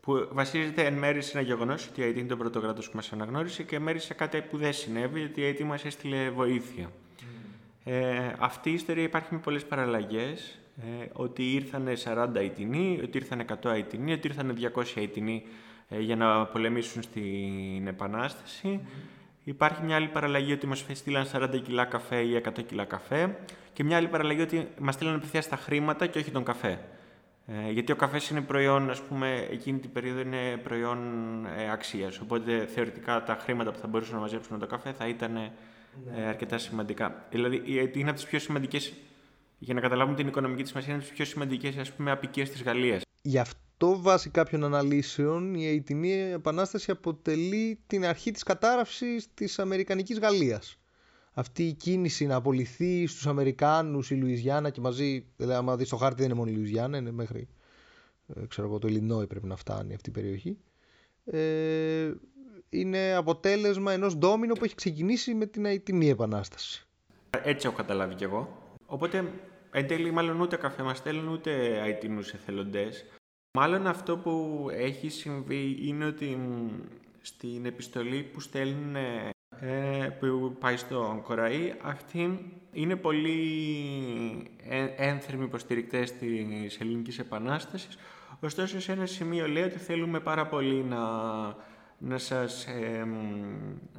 που 0.00 0.28
βασίζεται 0.32 0.84
εν 0.84 0.94
μέρει 0.94 1.22
σε 1.22 1.38
ένα 1.38 1.46
γεγονός 1.46 1.88
ότι 1.88 2.00
η 2.00 2.12
IT 2.12 2.18
είναι 2.18 2.28
το 2.28 2.36
πρώτο 2.36 2.60
κράτος 2.60 2.90
που 2.90 2.96
μας 2.96 3.12
αναγνώρισε 3.12 3.62
και 3.62 3.76
εν 3.76 3.82
μέρει 3.82 3.98
σε 3.98 4.14
κάτι 4.14 4.40
που 4.40 4.56
δεν 4.56 4.72
συνέβη, 4.72 5.22
ότι 5.22 5.40
η 5.40 5.56
IT 5.58 5.64
μας 5.64 5.84
έστειλε 5.84 6.30
βοήθεια. 6.30 6.86
Mm. 6.86 7.22
Ε, 7.84 8.32
αυτή 8.38 8.70
η 8.70 8.74
ιστορία 8.74 9.02
υπάρχει 9.02 9.28
με 9.34 9.38
πολλές 9.38 9.64
παραλλαγές. 9.64 10.58
Ε, 11.00 11.06
ότι 11.12 11.52
ήρθαν 11.52 11.88
40 12.04 12.28
Αιτινοί, 12.34 13.00
ότι 13.02 13.18
ήρθαν 13.18 13.44
100 13.62 13.70
Αιτινοί, 13.70 14.12
ότι 14.12 14.26
ήρθαν 14.26 14.56
200 14.74 14.82
Αιτινοί 14.94 15.42
ε, 15.88 16.00
για 16.00 16.16
να 16.16 16.46
πολεμήσουν 16.46 17.02
στην 17.02 17.86
Επανάσταση. 17.86 18.80
Mm. 18.82 18.88
Υπάρχει 19.44 19.82
μια 19.82 19.96
άλλη 19.96 20.08
παραλλαγή 20.08 20.52
ότι 20.52 20.66
μας 20.66 20.84
στείλαν 20.92 21.26
40 21.32 21.60
κιλά 21.62 21.84
καφέ 21.84 22.20
ή 22.20 22.42
100 22.44 22.64
κιλά 22.66 22.84
καφέ 22.84 23.36
και 23.72 23.84
μια 23.84 23.96
άλλη 23.96 24.08
παραλλαγή 24.08 24.40
ότι 24.40 24.68
μας 24.78 24.94
στείλαν 24.94 25.14
απευθείας 25.14 25.48
τα 25.48 25.56
χρήματα 25.56 26.06
και 26.06 26.18
όχι 26.18 26.30
τον 26.30 26.44
καφέ. 26.44 26.78
Ε, 27.52 27.70
γιατί 27.70 27.92
ο 27.92 27.96
καφές 27.96 28.28
είναι 28.28 28.40
προϊόν, 28.40 28.90
ας 28.90 29.02
πούμε, 29.02 29.46
εκείνη 29.50 29.78
την 29.78 29.92
περίοδο 29.92 30.20
είναι 30.20 30.56
προϊόν 30.62 30.98
ε, 31.46 31.70
αξίας. 31.70 32.20
Οπότε 32.20 32.66
θεωρητικά 32.66 33.22
τα 33.22 33.38
χρήματα 33.40 33.70
που 33.72 33.78
θα 33.78 33.86
μπορούσαν 33.86 34.14
να 34.14 34.20
μαζέψουν 34.20 34.58
το 34.58 34.66
καφέ 34.66 34.92
θα 34.92 35.08
ήταν 35.08 35.36
ε, 35.36 35.52
ναι. 36.14 36.26
αρκετά 36.26 36.58
σημαντικά. 36.58 37.26
Δηλαδή 37.30 37.62
είναι 37.94 38.10
από 38.10 38.18
τις 38.18 38.28
πιο 38.28 38.38
σημαντικές, 38.38 38.92
για 39.58 39.74
να 39.74 39.80
καταλάβουμε 39.80 40.16
την 40.16 40.26
οικονομική 40.26 40.62
της 40.62 40.70
σημασία, 40.70 40.92
είναι 40.92 41.02
από 41.02 41.08
τις 41.08 41.18
πιο 41.18 41.26
σημαντικές 41.32 41.76
ας 41.76 41.92
πούμε, 41.92 42.10
απικίες 42.10 42.50
της 42.50 42.62
Γαλλίας. 42.62 43.02
Γι' 43.22 43.38
αυτό 43.38 44.00
βάσει 44.00 44.30
κάποιων 44.30 44.64
αναλύσεων 44.64 45.54
η 45.54 45.66
Αιτινή 45.66 46.12
Επανάσταση 46.12 46.90
αποτελεί 46.90 47.78
την 47.86 48.04
αρχή 48.04 48.30
της 48.30 48.42
κατάρραυσης 48.42 49.28
της 49.34 49.58
Αμερικανικής 49.58 50.18
Γαλλίας 50.18 50.79
αυτή 51.40 51.66
η 51.66 51.72
κίνηση 51.72 52.26
να 52.26 52.34
απολυθεί 52.34 53.06
στους 53.06 53.26
Αμερικάνους 53.26 54.10
η 54.10 54.14
Λουιζιάννα 54.14 54.70
και 54.70 54.80
μαζί, 54.80 55.26
δηλαδή 55.36 55.56
άμα 55.56 55.76
δεις 55.76 55.88
το 55.88 55.96
χάρτη 55.96 56.16
δεν 56.16 56.30
είναι 56.30 56.38
μόνο 56.38 56.50
η 56.50 56.54
Λουιζιάννα, 56.54 56.96
είναι 56.96 57.10
μέχρι 57.10 57.48
ε, 58.26 58.46
ξέρω 58.46 58.66
εγώ, 58.66 58.78
το 58.78 58.88
Ιλινόι 58.88 59.26
πρέπει 59.26 59.46
να 59.46 59.56
φτάνει 59.56 59.94
αυτή 59.94 60.08
η 60.08 60.12
περιοχή 60.12 60.58
ε, 61.24 62.12
είναι 62.68 63.14
αποτέλεσμα 63.14 63.92
ενός 63.92 64.16
ντόμινο 64.16 64.54
που 64.54 64.64
έχει 64.64 64.74
ξεκινήσει 64.74 65.34
με 65.34 65.46
την 65.46 65.64
Αιτινή 65.64 66.08
Επανάσταση. 66.08 66.86
Έτσι 67.42 67.66
έχω 67.66 67.76
καταλάβει 67.76 68.14
κι 68.14 68.24
εγώ. 68.24 68.58
Οπότε 68.86 69.32
εν 69.70 69.86
τέλει 69.86 70.10
μάλλον 70.10 70.40
ούτε 70.40 70.56
καφέ 70.56 70.82
μας 70.82 70.98
στέλνουν 70.98 71.28
ούτε 71.28 71.82
Αιτινούς 71.84 72.32
εθελοντές. 72.32 73.04
Μάλλον 73.58 73.86
αυτό 73.86 74.16
που 74.18 74.66
έχει 74.72 75.08
συμβεί 75.08 75.78
είναι 75.80 76.04
ότι 76.04 76.38
στην 77.20 77.66
επιστολή 77.66 78.22
που 78.22 78.40
στέλνουν 78.40 78.96
ε, 79.60 80.08
που 80.08 80.56
πάει 80.60 80.76
στο 80.76 81.20
Κοραή, 81.22 81.74
αυτοί 81.82 82.52
είναι 82.72 82.96
πολύ 82.96 84.50
ένθερμοι 84.96 85.44
υποστηρικτές 85.44 86.12
της 86.12 86.80
Ελληνικής 86.80 87.18
Επανάστασης. 87.18 87.98
Ωστόσο, 88.40 88.80
σε 88.80 88.92
ένα 88.92 89.06
σημείο 89.06 89.48
λέει 89.48 89.62
ότι 89.62 89.78
θέλουμε 89.78 90.20
πάρα 90.20 90.46
πολύ 90.46 90.84
να, 90.84 90.98
να 91.98 92.18
σας 92.18 92.66
ε, 92.66 93.06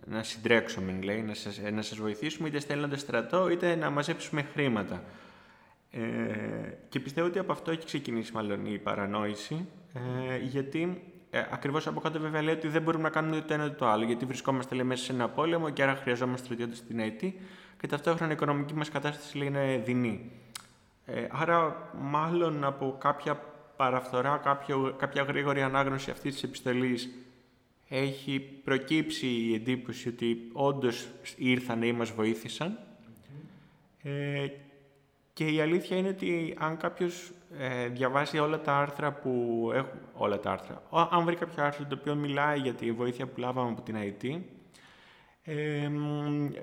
να 0.06 0.24
συντρέξουμε, 0.24 1.00
λέει, 1.03 1.22
να 1.22 1.34
σας, 1.34 1.60
να 1.74 1.82
σας 1.82 1.98
βοηθήσουμε 1.98 2.48
είτε 2.48 2.60
στέλνοντας 2.60 3.00
στρατό 3.01 3.50
είτε 3.50 3.75
να 3.75 3.89
μαζέψουμε 3.89 4.41
χρήματα. 4.41 5.03
Ε, 5.91 6.00
και 6.89 7.00
πιστεύω 7.00 7.27
ότι 7.27 7.39
από 7.39 7.51
αυτό 7.51 7.72
έχει 7.72 7.86
ξεκινήσει 7.86 8.34
μάλλον 8.34 8.65
η 8.65 8.77
παρανόηση, 8.77 9.68
ε, 9.94 10.38
γιατί 10.38 11.01
ε, 11.31 11.45
Ακριβώς 11.51 11.88
από 11.88 12.00
κάτω, 12.00 12.19
βέβαια, 12.19 12.41
λέει 12.41 12.53
ότι 12.53 12.67
δεν 12.67 12.81
μπορούμε 12.81 13.03
να 13.03 13.09
κάνουμε 13.09 13.41
το 13.41 13.53
ένα 13.53 13.65
ούτε 13.65 13.75
το 13.75 13.88
άλλο. 13.88 14.03
Γιατί 14.03 14.25
βρισκόμαστε 14.25 14.75
λέει, 14.75 14.85
μέσα 14.85 15.03
σε 15.03 15.11
ένα 15.11 15.29
πόλεμο 15.29 15.69
και 15.69 15.83
άρα 15.83 15.95
χρειαζόμαστε 15.95 16.45
στρατιώτες 16.45 16.77
στην 16.77 17.00
ΑΕΤ 17.00 17.23
και 17.79 17.88
ταυτόχρονα 17.88 18.31
η 18.31 18.35
οικονομική 18.35 18.73
μας 18.73 18.89
κατάσταση 18.89 19.38
λέει, 19.38 19.47
είναι 19.47 19.81
δεινή. 19.85 20.31
Ε, 21.05 21.27
άρα, 21.31 21.89
μάλλον 22.01 22.63
από 22.63 22.95
κάποια 23.00 23.43
παραφθορά, 23.75 24.38
κάποιο, 24.43 24.95
κάποια 24.97 25.23
γρήγορη 25.23 25.61
ανάγνωση 25.61 26.11
αυτής 26.11 26.33
της 26.33 26.43
επιστολής 26.43 27.09
έχει 27.89 28.39
προκύψει 28.63 29.27
η 29.27 29.53
εντύπωση 29.53 30.07
ότι 30.07 30.50
όντως 30.53 31.07
ήρθαν 31.35 31.81
ή 31.81 31.91
μας 31.91 32.11
βοήθησαν. 32.11 32.79
Ε, 34.03 34.47
και 35.33 35.45
η 35.45 35.61
αλήθεια 35.61 35.97
είναι 35.97 36.07
ότι 36.09 36.55
αν 36.59 36.77
κάποιος 36.77 37.31
ε, 37.57 37.88
διαβάσει 37.88 38.39
όλα 38.39 38.61
τα 38.61 38.77
άρθρα 38.77 39.11
που 39.11 39.31
έχουν... 39.73 40.00
Όλα 40.13 40.39
τα 40.39 40.51
άρθρα. 40.51 40.81
αν 41.11 41.23
βρει 41.23 41.35
κάποιο 41.35 41.63
άρθρο 41.63 41.85
το 41.85 41.97
οποίο 42.00 42.15
μιλάει 42.15 42.59
για 42.59 42.73
τη 42.73 42.91
βοήθεια 42.91 43.27
που 43.27 43.39
λάβαμε 43.39 43.69
από 43.69 43.81
την 43.81 43.95
IT, 43.95 44.39
ε, 45.43 45.89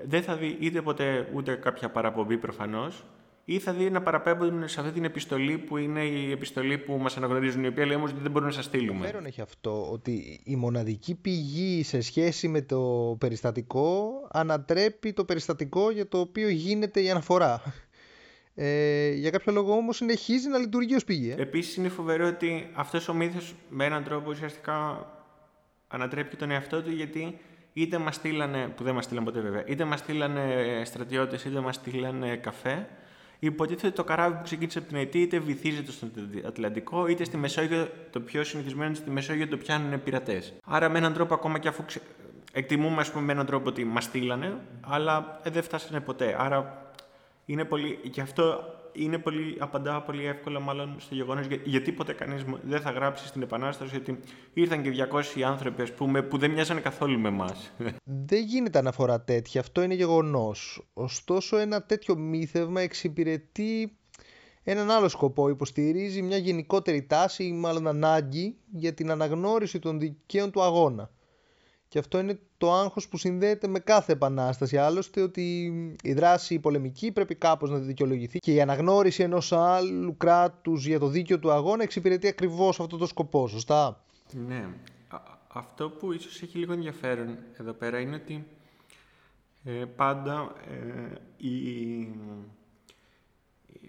δεν 0.05 0.23
θα 0.23 0.35
δει 0.35 0.57
είτε 0.59 0.81
ποτέ 0.81 1.29
ούτε 1.33 1.55
κάποια 1.55 1.89
παραπομπή 1.89 2.37
προφανώς, 2.37 3.03
ή 3.51 3.59
θα 3.59 3.73
δει 3.73 3.89
να 3.89 4.01
παραπέμπουν 4.01 4.67
σε 4.67 4.79
αυτή 4.79 4.91
την 4.91 5.03
επιστολή 5.03 5.57
που 5.57 5.77
είναι 5.77 6.03
η 6.03 6.31
επιστολή 6.31 6.77
που 6.77 6.97
μας 6.97 7.17
αναγνωρίζουν, 7.17 7.63
η 7.63 7.67
οποία 7.67 7.85
λέει 7.85 7.95
όμως 7.95 8.11
ότι 8.11 8.21
δεν 8.21 8.31
μπορούμε 8.31 8.49
να 8.49 8.55
σας 8.55 8.65
στείλουμε. 8.65 9.05
Φέρον 9.05 9.25
έχει 9.25 9.41
αυτό, 9.41 9.91
ότι 9.91 10.41
η 10.43 10.55
μοναδική 10.55 11.15
πηγή 11.15 11.83
σε 11.83 12.01
σχέση 12.01 12.47
με 12.47 12.61
το 12.61 13.15
περιστατικό 13.19 14.11
ανατρέπει 14.31 15.13
το 15.13 15.25
περιστατικό 15.25 15.91
για 15.91 16.07
το 16.07 16.19
οποίο 16.19 16.49
γίνεται 16.49 17.01
η 17.01 17.09
αναφορά. 17.09 17.61
Ε, 18.61 19.09
για 19.09 19.29
κάποιο 19.29 19.53
λόγο 19.53 19.73
όμως 19.73 19.95
συνεχίζει 19.95 20.49
να 20.49 20.57
λειτουργεί 20.57 20.95
ως 20.95 21.03
πηγή. 21.03 21.35
Ε. 21.37 21.41
Επίσης 21.41 21.75
είναι 21.75 21.89
φοβερό 21.89 22.27
ότι 22.27 22.69
αυτός 22.73 23.07
ο 23.07 23.13
μύθος 23.13 23.55
με 23.69 23.85
έναν 23.85 24.03
τρόπο 24.03 24.29
ουσιαστικά 24.29 25.07
ανατρέπει 25.87 26.35
τον 26.35 26.51
εαυτό 26.51 26.81
του 26.81 26.91
γιατί 26.91 27.39
είτε 27.73 27.97
μας 27.97 28.15
στείλανε, 28.15 28.67
που 28.75 28.83
δεν 28.83 28.93
μας 28.93 29.03
στείλανε 29.03 29.25
ποτέ 29.25 29.39
βέβαια, 29.39 29.63
είτε 29.67 29.85
μας 29.85 29.99
στείλανε 29.99 30.81
στρατιώτες 30.85 31.45
είτε 31.45 31.59
μας 31.59 31.75
στείλανε 31.75 32.35
καφέ, 32.35 32.87
Υποτίθεται 33.41 33.91
το 33.91 34.03
καράβι 34.03 34.35
που 34.35 34.43
ξεκίνησε 34.43 34.77
από 34.77 34.87
την 34.87 34.97
ΑΕΤ 34.97 35.15
είτε 35.15 35.39
βυθίζεται 35.39 35.91
στον 35.91 36.11
Ατλαντικό, 36.47 37.07
είτε 37.07 37.23
στη 37.23 37.37
Μεσόγειο, 37.37 37.89
το 38.09 38.19
πιο 38.19 38.43
συνηθισμένο 38.43 38.93
στη 38.93 39.09
Μεσόγειο 39.09 39.47
το 39.47 39.57
πιάνουν 39.57 40.03
πειρατές. 40.03 40.53
Άρα 40.65 40.89
με 40.89 40.97
έναν 40.97 41.13
τρόπο, 41.13 41.33
ακόμα 41.33 41.59
και 41.59 41.67
αφού 41.67 41.85
ξε... 41.85 42.01
εκτιμούμε 42.53 43.01
ας 43.01 43.11
πούμε, 43.11 43.23
με 43.23 43.31
έναν 43.31 43.45
τρόπο 43.45 43.69
ότι 43.69 43.83
μας 43.83 44.03
στείλανε, 44.03 44.61
αλλά 44.81 45.39
ε, 45.43 45.49
δεν 45.49 45.63
φτάσανε 45.63 45.99
ποτέ. 45.99 46.35
Άρα 46.39 46.88
είναι 47.49 47.65
πολύ. 47.65 47.99
Και 48.11 48.21
αυτό 48.21 48.63
είναι 48.91 49.17
πολύ, 49.17 49.55
απαντά 49.59 50.01
πολύ 50.01 50.25
εύκολα 50.25 50.59
μάλλον 50.59 50.95
στο 50.99 51.15
γεγονός 51.15 51.45
για, 51.45 51.59
γιατί 51.63 51.91
ποτέ 51.91 52.13
κανείς 52.13 52.43
δεν 52.63 52.81
θα 52.81 52.91
γράψει 52.91 53.27
στην 53.27 53.41
Επανάσταση 53.41 53.95
ότι 53.95 54.19
ήρθαν 54.53 54.81
και 54.83 55.07
200 55.37 55.41
άνθρωποι 55.41 55.81
ας 55.81 55.93
πούμε, 55.93 56.21
που 56.21 56.37
δεν 56.37 56.51
μοιάζαν 56.51 56.81
καθόλου 56.81 57.19
με 57.19 57.27
εμάς. 57.27 57.71
Δεν 58.03 58.43
γίνεται 58.43 58.79
αναφορά 58.79 59.21
τέτοια, 59.21 59.61
αυτό 59.61 59.81
είναι 59.81 59.93
γεγονός. 59.93 60.87
Ωστόσο, 60.93 61.57
ένα 61.57 61.83
τέτοιο 61.83 62.15
μύθευμα 62.15 62.81
εξυπηρετεί 62.81 63.97
έναν 64.63 64.91
άλλο 64.91 65.07
σκοπό. 65.07 65.49
Υποστηρίζει 65.49 66.21
μια 66.21 66.37
γενικότερη 66.37 67.03
τάση 67.03 67.43
ή 67.43 67.51
μάλλον 67.53 67.87
ανάγκη 67.87 68.57
για 68.71 68.93
την 68.93 69.11
αναγνώριση 69.11 69.79
των 69.79 69.99
δικαίων 69.99 70.51
του 70.51 70.61
αγώνα. 70.61 71.11
Και 71.89 71.99
αυτό 71.99 72.19
είναι 72.19 72.39
το 72.57 72.73
άγχος 72.73 73.07
που 73.07 73.17
συνδέεται 73.17 73.67
με 73.67 73.79
κάθε 73.79 74.11
επανάσταση. 74.11 74.77
Άλλωστε 74.77 75.21
ότι 75.21 75.73
η 76.03 76.13
δράση 76.13 76.59
πολεμική 76.59 77.11
πρέπει 77.11 77.35
κάπως 77.35 77.69
να 77.69 77.77
δικαιολογηθεί 77.77 78.39
και 78.39 78.53
η 78.53 78.61
αναγνώριση 78.61 79.23
ενός 79.23 79.51
άλλου 79.51 80.17
κράτους 80.17 80.85
για 80.85 80.99
το 80.99 81.07
δίκαιο 81.07 81.39
του 81.39 81.51
αγώνα 81.51 81.83
εξυπηρετεί 81.83 82.27
ακριβώς 82.27 82.79
αυτό 82.79 82.97
το 82.97 83.05
σκοπό, 83.05 83.47
σωστά; 83.47 84.03
Ναι. 84.47 84.67
Αυτό 85.53 85.89
που 85.89 86.13
ίσως 86.13 86.41
έχει 86.41 86.57
λίγο 86.57 86.73
ενδιαφέρον 86.73 87.37
εδώ 87.57 87.73
πέρα 87.73 87.99
είναι 87.99 88.15
ότι 88.15 88.47
ε, 89.63 89.71
πάντα 89.95 90.53
ε, 90.69 91.47
η, 91.47 91.57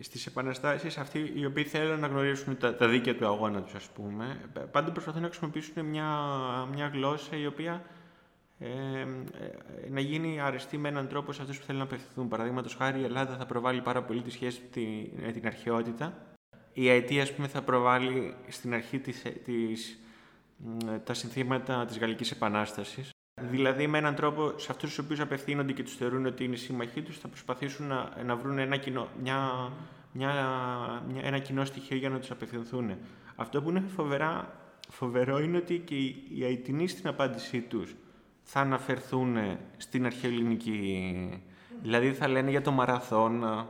στις 0.01 0.27
επαναστάσεις 0.27 0.99
αυτοί 0.99 1.33
οι 1.35 1.45
οποίοι 1.45 1.65
θέλουν 1.65 2.01
να 2.01 2.07
γνωρίσουν 2.07 2.57
τα, 2.57 2.75
τα 2.75 2.89
δίκαια 2.89 3.17
του 3.17 3.27
αγώνα 3.27 3.63
τους 3.63 3.75
ας 3.75 3.85
πούμε 3.85 4.41
πάντα 4.71 4.93
προσπαθούν 4.93 5.23
να 5.23 5.29
χρησιμοποιήσουν 5.29 5.85
μια, 5.85 6.09
μια 6.73 6.87
γλώσσα 6.87 7.37
η 7.37 7.47
οποία 7.47 7.83
ε, 8.63 9.01
ε, 9.01 9.07
να 9.89 10.01
γίνει 10.01 10.41
αρεστή 10.41 10.79
με 10.79 10.89
έναν 10.89 11.09
τρόπο 11.09 11.33
σε 11.33 11.43
αυτούς 11.43 11.59
που 11.59 11.65
θέλουν 11.65 11.81
να 11.81 11.87
απευθυνθούν. 11.87 12.29
Παραδείγματος 12.29 12.75
χάρη 12.75 13.01
η 13.01 13.05
Ελλάδα 13.05 13.37
θα 13.37 13.47
προβάλλει 13.47 13.81
πάρα 13.81 14.03
πολύ 14.03 14.23
τη 14.23 14.31
σχέση 14.31 14.61
με 15.17 15.33
την 15.33 15.47
αρχαιότητα. 15.47 16.27
Η 16.73 16.89
ΑΕΤ 16.89 17.11
ας 17.21 17.33
πούμε 17.35 17.49
θα 17.49 17.63
προβάλλει 17.63 18.35
στην 18.49 18.75
αρχή 18.75 18.99
της, 18.99 19.23
της, 19.45 19.99
τα 21.05 21.15
συνθήματα 21.15 21.85
της 21.85 21.99
Γαλλικής 21.99 22.31
Επανάστασης. 22.31 23.11
Δηλαδή, 23.51 23.87
με 23.87 23.99
έναν 23.99 24.15
τρόπο, 24.15 24.53
σε 24.57 24.67
αυτούς 24.71 24.89
τους 24.89 24.99
οποίους 24.99 25.21
απευθύνονται 25.21 25.73
και 25.73 25.83
τους 25.83 25.97
θεωρούν 25.97 26.27
ότι 26.27 26.45
είναι 26.45 26.57
σύμμαχοί 26.57 27.03
τους, 27.03 27.19
θα 27.19 27.29
προσπαθήσουν 27.29 27.87
να, 27.87 28.23
να 28.25 28.37
βρουν 28.37 28.59
ένα 28.59 28.77
κοινό, 28.77 29.09
μια, 29.23 29.73
μια, 30.13 30.33
μια, 31.13 31.23
ένα 31.25 31.39
κοινό 31.39 31.65
στοιχείο 31.65 31.97
για 31.97 32.09
να 32.09 32.19
τους 32.19 32.31
απευθυνθούν. 32.31 32.91
Αυτό 33.37 33.63
που 33.63 33.71
είναι 33.71 33.83
φοβερά, 33.97 34.55
φοβερό 34.89 35.39
είναι 35.39 35.57
ότι 35.57 35.79
και 35.79 35.95
οι, 35.95 36.25
οι 36.35 36.45
Αιτινοί 36.45 36.89
στην 36.89 37.09
απάντησή 37.09 37.61
τους 37.61 37.95
θα 38.43 38.61
αναφερθούν 38.61 39.37
στην 39.77 40.07
αρχαιοελληνική. 40.07 41.43
Δηλαδή, 41.83 42.13
θα 42.13 42.29
λένε 42.29 42.51
για 42.51 42.63
το 42.63 42.71
μαραθώνα, 42.71 43.69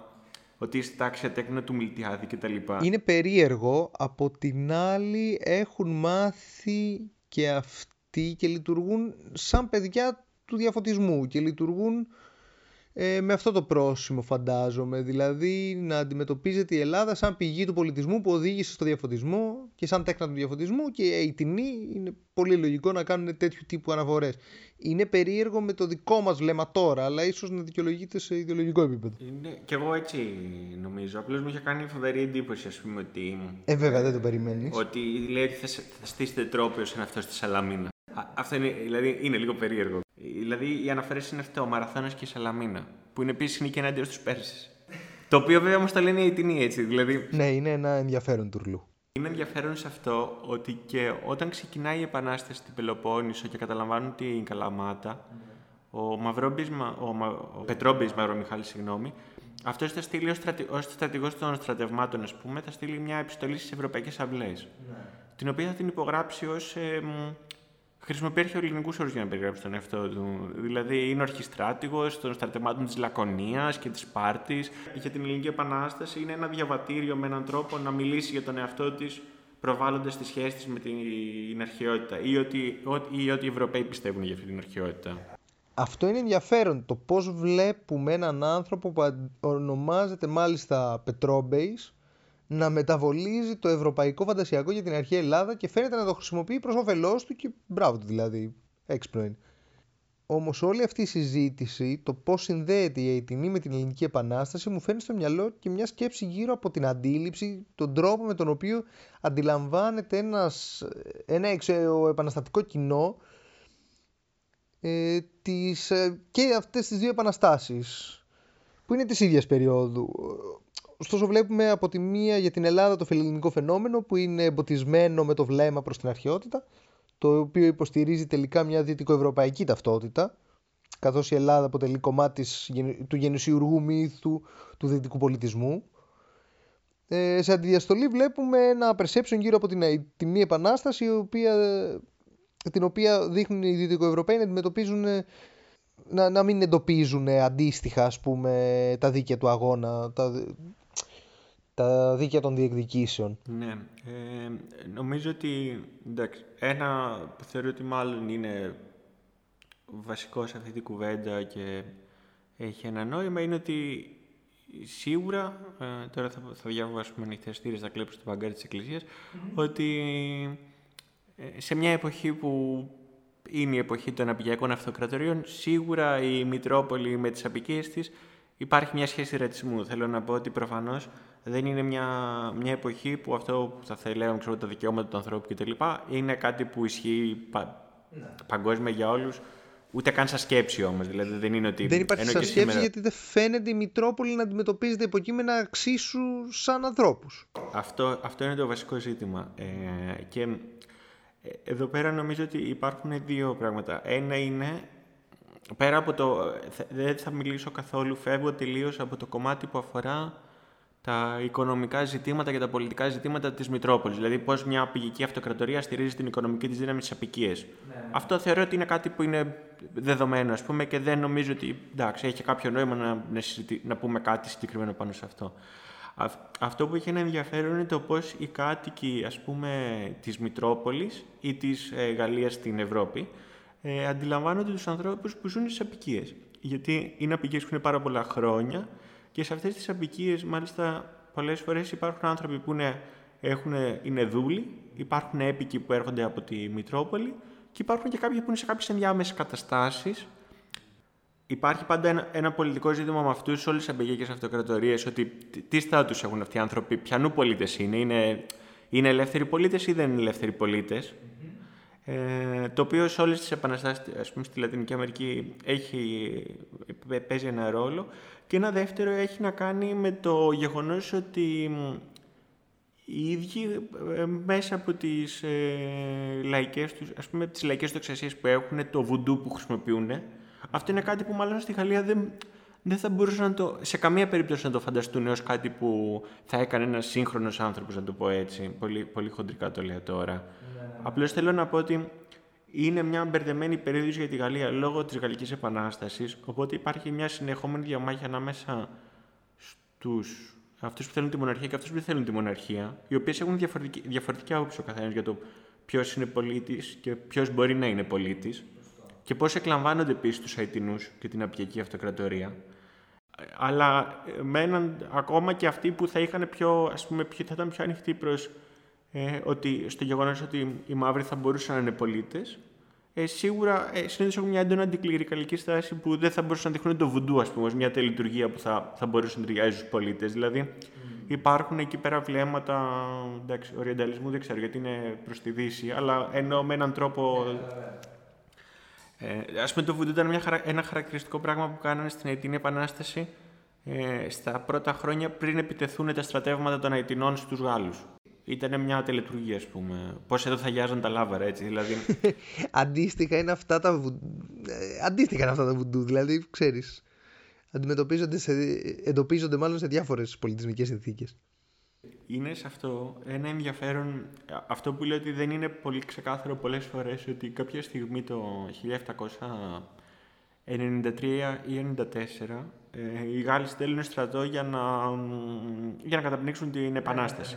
ότι 0.58 0.78
είστε 0.78 0.96
τάξη 0.96 1.26
ατέκνο 1.26 1.62
του 1.62 1.74
Μιλτιάδη 1.74 2.26
κτλ. 2.26 2.54
Είναι 2.82 2.98
περίεργο. 2.98 3.90
Από 3.98 4.30
την 4.30 4.72
άλλη, 4.72 5.40
έχουν 5.42 5.90
μάθει 5.90 7.10
και 7.28 7.50
αυτοί 7.50 8.00
και 8.10 8.48
λειτουργούν 8.48 9.14
σαν 9.32 9.68
παιδιά 9.68 10.26
του 10.44 10.56
διαφωτισμού 10.56 11.26
και 11.26 11.40
λειτουργούν 11.40 12.06
ε, 12.92 13.20
με 13.20 13.32
αυτό 13.32 13.52
το 13.52 13.62
πρόσημο 13.62 14.22
φαντάζομαι, 14.22 15.02
δηλαδή 15.02 15.74
να 15.80 15.98
αντιμετωπίζεται 15.98 16.74
η 16.74 16.80
Ελλάδα 16.80 17.14
σαν 17.14 17.36
πηγή 17.36 17.64
του 17.64 17.72
πολιτισμού 17.72 18.20
που 18.20 18.30
οδήγησε 18.30 18.72
στο 18.72 18.84
διαφωτισμό 18.84 19.68
και 19.74 19.86
σαν 19.86 20.04
τέκνα 20.04 20.26
του 20.26 20.32
διαφωτισμού 20.32 20.90
και 20.90 21.02
οι 21.02 21.32
τινοί 21.32 21.90
είναι 21.94 22.14
πολύ 22.34 22.56
λογικό 22.56 22.92
να 22.92 23.04
κάνουν 23.04 23.36
τέτοιου 23.36 23.62
τύπου 23.66 23.92
αναφορές. 23.92 24.34
Είναι 24.76 25.06
περίεργο 25.06 25.60
με 25.60 25.72
το 25.72 25.86
δικό 25.86 26.20
μας 26.20 26.38
βλέμμα 26.38 26.70
τώρα, 26.70 27.04
αλλά 27.04 27.24
ίσως 27.24 27.50
να 27.50 27.62
δικαιολογείται 27.62 28.18
σε 28.18 28.36
ιδεολογικό 28.36 28.82
επίπεδο. 28.82 29.14
Είναι, 29.18 29.58
και 29.64 29.74
εγώ 29.74 29.94
έτσι 29.94 30.18
νομίζω, 30.82 31.18
απλώς 31.18 31.40
μου 31.40 31.48
είχε 31.48 31.58
κάνει 31.58 31.86
φοβερή 31.88 32.20
εντύπωση 32.22 32.68
ας 32.68 32.76
πούμε 32.76 33.00
ότι... 33.00 33.38
Ε 33.64 33.76
βέβαια 33.76 34.02
δεν 34.02 34.12
το 34.12 34.20
περιμένεις. 34.20 34.76
Ότι 34.76 35.00
λέει 35.30 35.44
ότι 35.44 35.54
θα, 35.54 35.66
θα 36.00 36.06
στήσετε 36.06 36.44
τρόπιο 36.44 36.84
σαν 36.84 37.02
αυτό 37.02 37.20
στη 37.20 37.32
Σαλαμίνα. 37.32 37.88
Αυτό 38.34 38.56
είναι, 38.56 38.68
δηλαδή, 38.68 39.18
είναι 39.22 39.36
λίγο 39.36 39.54
περίεργο. 39.54 40.00
Δηλαδή, 40.14 40.84
οι 40.84 40.90
αναφέρε 40.90 41.20
είναι 41.32 41.40
αυτό, 41.40 41.62
ο 41.62 41.66
Μαραθώνας 41.66 42.14
και 42.14 42.24
η 42.24 42.28
Σαλαμίνα. 42.28 42.86
Που 43.12 43.22
είναι 43.22 43.30
επίσης 43.30 43.60
νίκη 43.60 43.78
ενάντια 43.78 44.04
στους 44.04 44.18
Πέρσες. 44.20 44.70
το 45.28 45.36
οποίο 45.36 45.60
βέβαια 45.60 45.76
όμως 45.76 45.92
το 45.92 46.00
λένε 46.00 46.20
οι 46.20 46.32
ταινίε 46.32 46.64
έτσι. 46.64 46.82
Δηλαδή... 46.82 47.28
Ναι, 47.30 47.46
είναι 47.46 47.70
ένα 47.70 47.88
ενδιαφέρον 47.88 48.50
τουρλού. 48.50 48.82
Είναι 49.12 49.28
ενδιαφέρον 49.28 49.76
σε 49.76 49.86
αυτό 49.86 50.38
ότι 50.46 50.78
και 50.86 51.12
όταν 51.24 51.50
ξεκινάει 51.50 51.98
η 51.98 52.02
Επανάσταση 52.02 52.58
στην 52.58 52.74
Πελοπόννησο 52.74 53.48
και 53.48 53.58
καταλαμβάνουν 53.58 54.14
την 54.14 54.44
Καλαμάτα, 54.44 55.26
ο, 55.90 56.16
Μαυρόμπης, 56.16 56.68
ο, 57.00 57.08
ο 57.58 57.62
Πετρόμπης 57.64 58.12
Μαυρομιχάλης, 58.12 58.66
συγγνώμη, 58.66 59.12
αυτός 59.64 59.92
θα 59.92 60.02
στείλει 60.02 60.30
ως 60.30 60.36
στρατη, 60.36 60.66
στρατηγός 60.80 61.38
των 61.38 61.54
στρατευμάτων, 61.54 62.22
ας 62.22 62.34
πούμε, 62.34 62.60
θα 62.60 62.70
στείλει 62.70 62.98
μια 62.98 63.16
επιστολή 63.16 63.58
στις 63.58 63.72
Ευρωπαϊκές 63.72 64.20
Αυλές. 64.20 64.68
Ναι. 64.88 64.96
Την 65.36 65.48
οποία 65.48 65.66
θα 65.66 65.72
την 65.72 65.88
υπογράψει 65.88 66.46
ως 66.46 66.76
ε, 66.76 67.02
χρησιμοποιεί 68.00 68.40
αρχαιοελληνικούς 68.40 68.99
όρους 68.99 69.12
για 69.12 69.23
να 69.23 69.28
περιγράψει 69.28 69.62
τον 69.62 69.75
εαυτό 69.75 70.09
του. 70.09 70.50
Δηλαδή, 70.54 71.11
είναι 71.11 71.21
ο 71.21 71.23
αρχιστράτηγος 71.23 72.21
των 72.21 72.35
στρατευμάτων 72.35 72.87
της 72.87 72.97
Λακωνίας 72.97 73.78
και 73.78 73.88
της 73.88 74.07
Πάρτη. 74.07 74.64
Για 74.95 75.11
την 75.11 75.25
Ελληνική 75.25 75.47
Επανάσταση 75.47 76.21
είναι 76.21 76.33
ένα 76.33 76.47
διαβατήριο 76.47 77.16
με 77.16 77.26
έναν 77.26 77.45
τρόπο 77.45 77.78
να 77.78 77.90
μιλήσει 77.90 78.30
για 78.30 78.42
τον 78.42 78.59
εαυτό 78.59 78.92
της 78.92 79.23
προβάλλοντας 79.61 80.19
τις 80.19 80.26
σχέσεις 80.26 80.54
της 80.54 80.66
με 80.66 80.78
την 80.78 81.61
αρχαιότητα 81.61 82.21
ή 82.21 82.37
ότι, 82.37 82.83
ή 83.11 83.30
ότι 83.30 83.47
οι 83.47 83.49
Ευρωπαίοι 83.49 83.85
πιστεύουν 83.85 84.23
για 84.23 84.35
αυτή 84.35 84.47
την 84.47 84.59
αρχαιότητα. 84.59 85.19
Αυτό 85.75 86.09
είναι 86.09 86.19
ενδιαφέρον. 86.19 86.85
Το 86.87 86.95
πώς 86.95 87.33
βλέπουμε 87.33 88.12
έναν 88.12 88.45
άνθρωπο 88.45 88.90
που 88.90 89.30
ονομάζεται 89.40 90.26
μάλιστα 90.26 91.00
Πετρόμπεϊς 91.04 91.95
να 92.52 92.71
μεταβολίζει 92.71 93.57
το 93.57 93.69
ευρωπαϊκό 93.69 94.25
φαντασιακό 94.25 94.71
για 94.71 94.83
την 94.83 94.95
αρχαία 94.95 95.19
Ελλάδα 95.19 95.57
και 95.57 95.69
φαίνεται 95.69 95.97
να 95.97 96.04
το 96.04 96.14
χρησιμοποιεί 96.14 96.61
προς 96.61 96.75
όφελός 96.75 97.25
του 97.25 97.37
και 97.37 97.50
μπράβο 97.66 97.99
του 97.99 98.07
δηλαδή, 98.07 98.54
έξυπνο 98.87 99.25
είναι. 99.25 99.37
Όμως 100.26 100.62
όλη 100.62 100.83
αυτή 100.83 101.02
η 101.02 101.07
συζήτηση, 101.07 102.00
το 102.04 102.14
πώς 102.14 102.42
συνδέεται 102.42 103.00
η 103.00 103.16
Αιτινή 103.16 103.49
με 103.49 103.59
την 103.59 103.73
Ελληνική 103.73 104.04
Επανάσταση 104.04 104.71
μου 104.71 104.80
φαίνει 104.80 105.00
στο 105.00 105.14
μυαλό 105.14 105.50
και 105.59 105.71
μια 105.71 105.87
σκέψη 105.87 106.25
γύρω 106.25 106.52
από 106.52 106.71
την 106.71 106.87
αντίληψη, 106.87 107.66
τον 107.75 107.95
τρόπο 107.95 108.25
με 108.25 108.35
τον 108.35 108.49
οποίο 108.49 108.83
αντιλαμβάνεται 109.21 110.19
ένας, 110.19 110.85
ένα 111.26 111.49
εξωεπαναστατικό 111.49 112.61
κοινό 112.61 113.16
ε, 114.80 115.21
τις, 115.42 115.90
ε, 115.90 116.21
και 116.30 116.54
αυτές 116.57 116.88
τις 116.88 116.99
δύο 116.99 117.09
επαναστάσεις 117.09 118.21
που 118.87 118.95
είναι 118.95 119.04
της 119.04 119.21
ίδιας 119.21 119.47
περίοδου. 119.47 120.09
Ωστόσο 121.00 121.26
βλέπουμε 121.26 121.71
από 121.71 121.88
τη 121.88 121.99
μία 121.99 122.38
για 122.38 122.50
την 122.50 122.64
Ελλάδα 122.64 122.97
το 122.97 123.04
φιλελληνικό 123.04 123.50
φαινόμενο 123.50 124.02
που 124.02 124.16
είναι 124.16 124.45
εμποτισμένο 124.45 125.25
με 125.25 125.35
το 125.35 125.45
βλέμμα 125.45 125.83
προς 125.83 125.99
την 125.99 126.09
αρχαιότητα 126.09 126.64
το 127.19 127.38
οποίο 127.38 127.66
υποστηρίζει 127.66 128.26
τελικά 128.26 128.64
μια 128.64 128.83
δυτικοευρωπαϊκή 128.83 129.64
ταυτότητα 129.64 130.37
καθώς 130.99 131.30
η 131.30 131.35
Ελλάδα 131.35 131.66
αποτελεί 131.66 131.99
κομμάτι 131.99 132.47
του 133.09 133.16
γεννησιουργού 133.16 133.83
μύθου 133.83 134.40
του 134.78 134.87
δυτικού 134.87 135.19
πολιτισμού. 135.19 135.83
Ε, 137.09 137.42
σε 137.42 137.52
αντιδιαστολή 137.52 138.07
βλέπουμε 138.07 138.59
ένα 138.59 138.95
perception 138.99 139.38
γύρω 139.38 139.57
από 139.57 139.69
την, 139.69 139.83
τη 140.16 140.26
μία 140.26 140.42
επανάσταση 140.42 141.04
η 141.04 141.11
οποία, 141.11 141.54
την 142.73 142.83
οποία 142.83 143.28
δείχνουν 143.28 143.62
οι 143.62 143.75
δυτικοευρωπαίοι 143.75 144.37
να 144.37 144.42
αντιμετωπίζουν 144.42 145.04
να, 146.11 146.30
να 146.30 146.42
μην 146.42 146.62
εντοπίζουν 146.62 147.28
αντίστοιχα 147.28 148.04
ας 148.04 148.21
πούμε 148.21 148.97
τα 149.00 149.11
δίκαια 149.11 149.38
του 149.38 149.49
αγώνα 149.49 150.12
τα, 150.12 150.33
τα 151.80 152.16
δίκαια 152.16 152.40
των 152.40 152.56
διεκδικήσεων. 152.56 153.38
Ναι. 153.49 153.78
Ε, 154.04 154.50
νομίζω 154.94 155.30
ότι 155.30 155.84
εντάξει, 156.06 156.44
ένα 156.58 157.18
που 157.38 157.44
θεωρώ 157.44 157.68
ότι 157.68 157.82
μάλλον 157.82 158.28
είναι 158.28 158.75
βασικό 159.84 160.46
σε 160.46 160.56
αυτή 160.56 160.70
την 160.70 160.82
κουβέντα 160.82 161.42
και 161.42 161.82
έχει 162.56 162.87
ένα 162.87 163.04
νόημα 163.04 163.40
είναι 163.40 163.54
ότι 163.54 164.06
σίγουρα, 164.84 165.75
ε, 165.80 166.08
τώρα 166.08 166.30
θα, 166.30 166.40
θα 166.54 166.70
διαβάσουμε 166.70 167.26
ανοιχτές 167.26 167.62
θα 167.78 167.88
κλέψω 167.88 168.18
το 168.18 168.25
παγκάρι 168.25 168.52
της 168.52 168.64
εκκλησιας 168.64 169.02
ότι 169.54 170.00
ε, 171.37 171.60
σε 171.60 171.75
μια 171.75 171.90
εποχή 171.90 172.32
που 172.32 172.84
είναι 173.49 173.75
η 173.75 173.78
εποχή 173.78 174.12
των 174.12 174.28
απικιακών 174.28 174.70
αυτοκρατορίων, 174.70 175.42
σίγουρα 175.44 176.22
η 176.22 176.44
Μητρόπολη 176.44 177.16
με 177.16 177.30
τις 177.30 177.44
απικίες 177.44 177.88
της 177.88 178.10
υπάρχει 178.60 178.90
μια 178.94 179.06
σχέση 179.06 179.36
ρατσισμού. 179.36 179.86
Θέλω 179.86 180.06
να 180.06 180.22
πω 180.22 180.32
ότι 180.32 180.50
προφανώς 180.50 181.08
δεν 181.44 181.66
είναι 181.66 181.82
μια, 181.82 182.06
μια 182.56 182.72
εποχή 182.72 183.16
που 183.16 183.34
αυτό 183.34 183.76
που 183.78 183.86
θα 183.86 183.96
θέλαμε, 183.96 184.38
ξέρω, 184.38 184.56
τα 184.56 184.66
δικαιώματα 184.66 185.08
του 185.08 185.16
ανθρώπου 185.16 185.54
κτλ. 185.54 185.70
είναι 186.10 186.34
κάτι 186.34 186.64
που 186.64 186.84
ισχύει 186.84 187.46
πα, 187.50 187.90
ναι. 188.10 188.34
παγκόσμια 188.46 188.90
για 188.90 189.08
όλους. 189.10 189.40
Ούτε 189.90 190.10
καν 190.10 190.28
σαν 190.28 190.38
σκέψη 190.38 190.84
όμως. 190.84 191.08
Δηλαδή 191.08 191.36
δεν 191.36 191.54
είναι 191.54 191.68
ότι. 191.68 191.86
Δεν 191.86 192.00
υπάρχει 192.00 192.24
σαν 192.24 192.44
σκέψη 192.44 192.78
γιατί 192.78 193.00
δεν 193.00 193.12
φαίνεται 193.12 193.70
η 193.70 193.74
Μητρόπολη 193.74 194.34
να 194.34 194.42
αντιμετωπίζεται 194.42 195.04
υποκείμενα 195.04 195.58
εξίσου 195.58 196.52
σαν 196.52 196.84
ανθρώπους. 196.84 197.48
Αυτό, 197.72 198.20
αυτό 198.22 198.44
είναι 198.44 198.54
το 198.54 198.66
βασικό 198.66 198.96
ζήτημα. 198.96 199.52
Ε, 199.56 200.22
και 200.28 200.40
ε, 201.42 201.50
εδώ 201.64 201.86
πέρα 201.86 202.12
νομίζω 202.12 202.44
ότι 202.44 202.58
υπάρχουν 202.58 203.22
δύο 203.26 203.56
πράγματα. 203.58 204.00
Ένα 204.04 204.36
είναι, 204.36 204.88
πέρα 205.74 205.96
από 205.96 206.12
το, 206.12 206.54
δεν 206.88 207.16
θα 207.16 207.30
μιλήσω 207.30 207.70
καθόλου, 207.70 208.16
φεύγω 208.16 208.52
τελείως 208.52 209.00
από 209.00 209.16
το 209.16 209.26
κομμάτι 209.26 209.66
που 209.66 209.78
αφορά 209.78 210.32
τα 211.02 211.40
οικονομικά 211.42 212.04
ζητήματα 212.04 212.52
και 212.52 212.58
τα 212.58 212.68
πολιτικά 212.68 213.08
ζητήματα 213.08 213.52
της 213.52 213.68
Μητρόπολης. 213.68 214.16
Δηλαδή 214.16 214.38
πώς 214.38 214.64
μια 214.64 214.86
πηγική 214.86 215.22
αυτοκρατορία 215.22 215.82
στηρίζει 215.82 216.14
την 216.14 216.26
οικονομική 216.26 216.68
της 216.68 216.78
δύναμη 216.78 217.02
στις 217.02 217.16
απικίες. 217.16 217.66
Ναι, 217.88 217.94
ναι. 217.94 218.04
Αυτό 218.10 218.38
θεωρώ 218.38 218.62
ότι 218.62 218.74
είναι 218.74 218.84
κάτι 218.84 219.08
που 219.08 219.22
είναι 219.22 219.56
δεδομένο 219.94 220.52
ας 220.52 220.62
πούμε 220.62 220.84
και 220.84 220.98
δεν 220.98 221.18
νομίζω 221.18 221.52
ότι 221.52 221.78
εντάξει, 221.92 222.26
έχει 222.26 222.42
κάποιο 222.42 222.70
νόημα 222.70 222.94
να, 222.94 223.14
να, 223.14 223.40
να 223.82 223.96
πούμε 223.96 224.20
κάτι 224.20 224.48
συγκεκριμένο 224.48 224.92
πάνω 224.92 225.12
σε 225.12 225.24
αυτό. 225.24 225.52
Αυτό 226.60 226.86
που 226.86 226.94
έχει 226.94 227.08
ένα 227.08 227.20
ενδιαφέρον 227.20 227.74
είναι 227.74 227.84
το 227.84 228.00
πώς 228.00 228.34
οι 228.38 228.46
κάτοικοι 228.46 229.24
ας 229.26 229.40
πούμε, 229.40 229.70
της 230.20 230.38
Μητρόπολης 230.38 231.24
ή 231.40 231.54
της 231.54 231.92
ε, 231.96 232.12
Γαλλίας 232.12 232.52
στην 232.52 232.78
Ευρώπη 232.78 233.28
ε, 233.82 234.06
αντιλαμβάνονται 234.06 234.70
τους 234.70 234.88
ανθρώπους 234.88 235.37
που 235.37 235.49
ζουν 235.49 235.68
στις 235.68 235.80
απικίες. 235.80 236.34
Γιατί 236.60 237.14
είναι 237.18 237.34
απικίες 237.34 237.62
που 237.62 237.68
είναι 237.72 237.80
πάρα 237.80 238.00
πολλά 238.00 238.22
χρόνια 238.22 238.88
και 239.32 239.42
σε 239.42 239.54
αυτές 239.54 239.75
τις 239.75 239.88
απικίες 239.88 240.44
μάλιστα 240.44 241.14
πολλές 241.34 241.60
φορές 241.60 241.92
υπάρχουν 241.92 242.28
άνθρωποι 242.28 242.58
που 242.58 242.72
είναι, 242.72 243.00
έχουν, 243.40 243.75
είναι 244.02 244.25
δούλοι, 244.25 244.78
υπάρχουν 244.94 245.40
έπικοι 245.40 245.78
που 245.78 245.92
έρχονται 245.92 246.22
από 246.22 246.40
τη 246.40 246.68
Μητρόπολη 246.68 247.34
και 247.72 247.82
υπάρχουν 247.82 248.10
και 248.10 248.18
κάποιοι 248.18 248.38
που 248.38 248.44
είναι 248.46 248.56
σε 248.56 248.66
κάποιες 248.66 248.88
ενδιάμεσες 248.88 249.34
καταστάσεις 249.34 250.26
Υπάρχει 251.50 251.84
πάντα 251.84 252.08
ένα, 252.08 252.28
ένα 252.32 252.52
πολιτικό 252.52 252.92
ζήτημα 252.92 253.22
με 253.22 253.28
αυτούς 253.28 253.66
όλες 253.66 253.84
τις 253.84 253.94
αμπεγγίκε 253.94 254.22
αυτοκρατορίες, 254.22 255.06
ότι 255.06 255.32
τι 255.68 255.80
στάτους 255.80 256.22
έχουν 256.22 256.40
αυτοί 256.40 256.56
οι 256.56 256.60
άνθρωποι, 256.60 256.96
ποιανού 256.96 257.32
πολίτες 257.32 257.78
είναι, 257.78 257.96
είναι, 257.96 258.44
είναι 258.88 259.08
ελεύθεροι 259.08 259.46
πολίτες 259.46 259.87
ή 259.87 259.92
δεν 259.92 260.10
είναι 260.10 260.20
ελεύθεροι 260.20 260.52
πολίτες. 260.52 261.14
Ε, 262.12 262.68
το 262.68 262.82
οποίο 262.82 263.08
σε 263.08 263.22
όλες 263.22 263.40
τις 263.40 263.50
επαναστάσεις, 263.50 264.02
ας 264.20 264.32
πούμε 264.32 264.44
στη 264.44 264.60
Λατινική 264.60 264.92
Αμερική, 264.92 265.54
έχει, 265.64 266.42
παίζει 267.26 267.46
ένα 267.46 267.70
ρόλο. 267.70 268.06
Και 268.46 268.56
ένα 268.56 268.70
δεύτερο 268.70 269.10
έχει 269.10 269.42
να 269.42 269.50
κάνει 269.50 269.94
με 269.94 270.12
το 270.12 270.52
γεγονός 270.52 271.12
ότι 271.12 271.70
οι 273.04 273.30
ίδιοι 273.30 273.88
ε, 274.16 274.25
μέσα 274.26 274.75
από 274.75 274.92
τις 274.92 275.42
ε, 275.42 276.40
λαϊκές 276.44 276.92
τους, 276.92 277.12
ας 277.16 277.28
πούμε, 277.28 277.46
τις 277.46 277.62
λαϊκές 277.62 277.92
που 278.40 278.46
έχουν, 278.46 278.90
το 278.90 279.02
βουντού 279.02 279.40
που 279.42 279.50
χρησιμοποιούν, 279.50 280.10
αυτό 280.70 280.90
είναι 280.90 281.00
κάτι 281.00 281.25
που 281.25 281.32
μάλλον 281.32 281.60
στη 281.60 281.73
Γαλλία 281.73 282.02
δεν, 282.02 282.32
δεν 282.82 282.99
θα 282.99 283.08
μπορούσαν 283.08 283.49
να 283.49 283.54
το, 283.54 283.78
σε 283.80 283.97
καμία 283.97 284.28
περίπτωση 284.28 284.66
να 284.66 284.73
το 284.73 284.80
φανταστούν 284.80 285.28
ω 285.28 285.32
κάτι 285.45 285.71
που 285.71 286.23
θα 286.45 286.58
έκανε 286.58 286.84
ένας 286.84 287.06
σύγχρονος 287.06 287.60
άνθρωπος, 287.60 287.95
να 287.95 288.02
το 288.02 288.12
πω 288.12 288.28
έτσι. 288.28 288.75
Πολύ, 288.78 289.04
πολύ 289.04 289.28
χοντρικά 289.28 289.71
το 289.71 289.82
λέω 289.82 290.00
τώρα. 290.00 290.32
Ναι, 290.32 290.80
ναι. 290.80 290.95
Απλώς 291.02 291.32
θέλω 291.32 291.52
να 291.52 291.66
πω 291.66 291.76
ότι 291.76 292.08
είναι 292.71 293.02
μια 293.02 293.25
μπερδεμένη 293.25 293.78
περίοδος 293.78 294.16
για 294.16 294.28
τη 294.28 294.36
Γαλλία 294.36 294.71
λόγω 294.71 295.04
της 295.04 295.19
Γαλλικής 295.19 295.52
Επανάστασης. 295.52 296.36
Οπότε 296.45 296.75
υπάρχει 296.75 297.10
μια 297.10 297.28
συνεχόμενη 297.28 297.84
διαμάχη 297.84 298.25
ανάμεσα 298.25 298.88
στους 299.56 300.54
αυτούς 300.80 301.06
που 301.06 301.12
θέλουν 301.12 301.30
τη 301.30 301.36
μοναρχία 301.36 301.66
και 301.66 301.75
αυτούς 301.75 301.90
που 301.90 301.95
δεν 301.95 302.04
θέλουν 302.04 302.25
τη 302.25 302.30
μοναρχία, 302.30 303.00
οι 303.08 303.14
οποίες 303.14 303.40
έχουν 303.40 303.58
διαφορετική, 303.58 304.08
διαφορετική 304.08 304.54
άποψη 304.54 304.80
ο 304.80 304.82
καθένας 304.82 305.12
για 305.12 305.23
το 305.23 305.38
ποιος 305.86 306.14
είναι 306.14 306.26
πολίτης 306.26 306.99
και 307.00 307.16
ποιος 307.16 307.50
μπορεί 307.50 307.75
να 307.75 307.86
είναι 307.86 308.02
πολίτης 308.02 308.64
και 309.30 309.36
πώς 309.36 309.54
εκλαμβάνονται 309.54 310.10
επίσης 310.10 310.40
τους 310.40 310.56
Αιτινούς 310.56 311.10
και 311.19 311.28
την 311.28 311.43
Απιακή 311.43 311.80
Αυτοκρατορία. 311.80 312.52
Αλλά 313.58 314.23
με 314.43 314.62
έναν, 314.62 314.97
ακόμα 315.10 315.52
και 315.52 315.66
αυτοί 315.66 315.90
που 315.90 316.08
θα, 316.08 316.21
είχαν 316.21 316.49
πιο, 316.49 316.90
ας 316.93 317.06
πούμε, 317.06 317.26
θα 317.36 317.52
ήταν 317.52 317.69
πιο 317.69 317.84
ανοιχτοί 317.84 318.14
προς 318.14 318.50
ε, 319.12 319.40
ότι, 319.45 319.84
στο 319.88 320.04
γεγονός 320.04 320.43
ότι 320.43 320.82
οι 320.86 320.95
μαύροι 320.95 321.23
θα 321.23 321.36
μπορούσαν 321.36 321.75
να 321.75 321.80
είναι 321.80 321.90
πολίτες, 321.90 322.58
ε, 323.14 323.26
σίγουρα 323.26 323.90
ε, 323.93 324.08
συνήθως 324.08 324.36
έχουν 324.36 324.49
μια 324.49 324.60
έντονα 324.60 324.82
αντικληρικαλική 324.82 325.56
στάση 325.56 325.95
που 325.95 326.16
δεν 326.16 326.30
θα 326.30 326.43
μπορούσαν 326.43 326.73
να 326.73 326.76
δείχνουν 326.78 326.97
το 326.97 327.08
βουντού, 327.08 327.40
ας 327.40 327.50
πούμε, 327.50 327.66
ως 327.66 327.75
μια 327.75 327.90
τελειτουργία 327.90 328.49
που 328.49 328.58
θα, 328.58 328.93
θα 328.97 329.06
μπορούσε 329.06 329.40
να 329.40 329.47
ταιριάζει 329.47 329.76
στους 329.76 329.88
πολίτες. 329.88 330.32
Δηλαδή, 330.32 330.75
mm. 330.75 331.25
υπάρχουν 331.26 331.78
εκεί 331.78 331.97
πέρα 331.97 332.21
βλέμματα. 332.21 333.02
Εντάξει, 333.43 333.73
οριενταλισμού 333.78 334.30
δεν 334.30 334.40
ξέρω 334.40 334.58
γιατί 334.58 334.78
είναι 334.78 335.19
προς 335.25 335.40
τη 335.40 335.50
Δύση, 335.50 335.90
αλλά 335.90 336.28
εννοώ 336.32 336.62
με 336.62 336.75
έναν 336.75 336.93
τρόπο. 336.93 337.45
Yeah, 337.47 338.09
ε, 339.21 339.61
ας 339.61 339.73
πούμε 339.73 339.87
το 339.87 339.95
βουντού 339.95 340.11
ήταν 340.11 340.26
μια, 340.26 340.63
ένα 340.65 340.83
χαρακτηριστικό 340.83 341.39
πράγμα 341.39 341.69
που 341.69 341.78
κάνανε 341.83 342.09
στην 342.09 342.30
Αιτινή 342.30 342.56
Επανάσταση 342.56 343.28
ε, 343.85 344.28
στα 344.28 344.61
πρώτα 344.61 344.93
χρόνια 344.93 345.30
πριν 345.30 345.59
επιτεθούν 345.59 346.15
τα 346.15 346.23
στρατεύματα 346.23 346.78
των 346.78 346.93
Αιτινών 346.93 347.37
στους 347.37 347.61
Γάλλους. 347.61 348.06
Ήταν 348.45 348.80
μια 348.80 349.02
τελετουργία, 349.02 349.56
ας 349.56 349.67
πούμε. 349.67 350.17
Πώς 350.26 350.47
εδώ 350.47 350.56
θα 350.56 350.69
γιάζαν 350.69 351.00
τα 351.00 351.09
λάβαρα, 351.09 351.45
έτσι. 351.45 351.65
Δηλαδή... 351.65 351.95
Αντίστοιχα 352.71 353.39
είναι 353.39 353.50
αυτά 353.50 353.80
τα 353.80 353.99
βουντού. 353.99 354.47
Ε, 354.69 355.04
αντίστοιχα 355.06 355.43
είναι 355.43 355.50
αυτά 355.50 355.65
τα 355.65 355.75
βουντού. 355.75 356.02
Δηλαδή, 356.02 356.47
ξέρεις. 356.50 357.02
Αντιμετωπίζονται, 357.71 358.39
σε... 358.39 358.52
εντοπίζονται 359.04 359.56
μάλλον 359.56 359.78
σε 359.78 359.87
διάφορες 359.87 360.39
πολιτισμικές 360.39 360.87
συνθήκες 360.87 361.37
είναι 362.26 362.54
σε 362.54 362.67
αυτό 362.67 363.17
ένα 363.26 363.49
ενδιαφέρον, 363.49 364.26
αυτό 364.67 364.93
που 364.93 365.04
λέω 365.04 365.17
ότι 365.17 365.32
δεν 365.32 365.50
είναι 365.50 365.69
πολύ 365.69 365.99
ξεκάθαρο 365.99 366.56
πολλές 366.56 366.84
φορές, 366.86 367.26
ότι 367.26 367.49
κάποια 367.49 367.82
στιγμή 367.82 368.23
το 368.23 368.69
1793 370.65 371.58
ή 371.67 371.86
1794 371.99 372.65
ε, 372.91 373.26
οι 373.32 373.41
Γάλλοι 373.41 373.67
στέλνουν 373.67 374.02
στρατό 374.02 374.43
για 374.43 374.63
να, 374.63 374.78
για 376.02 376.17
να 376.17 376.23
καταπνίξουν 376.23 376.71
την 376.71 376.97
Επανάσταση. 376.97 377.56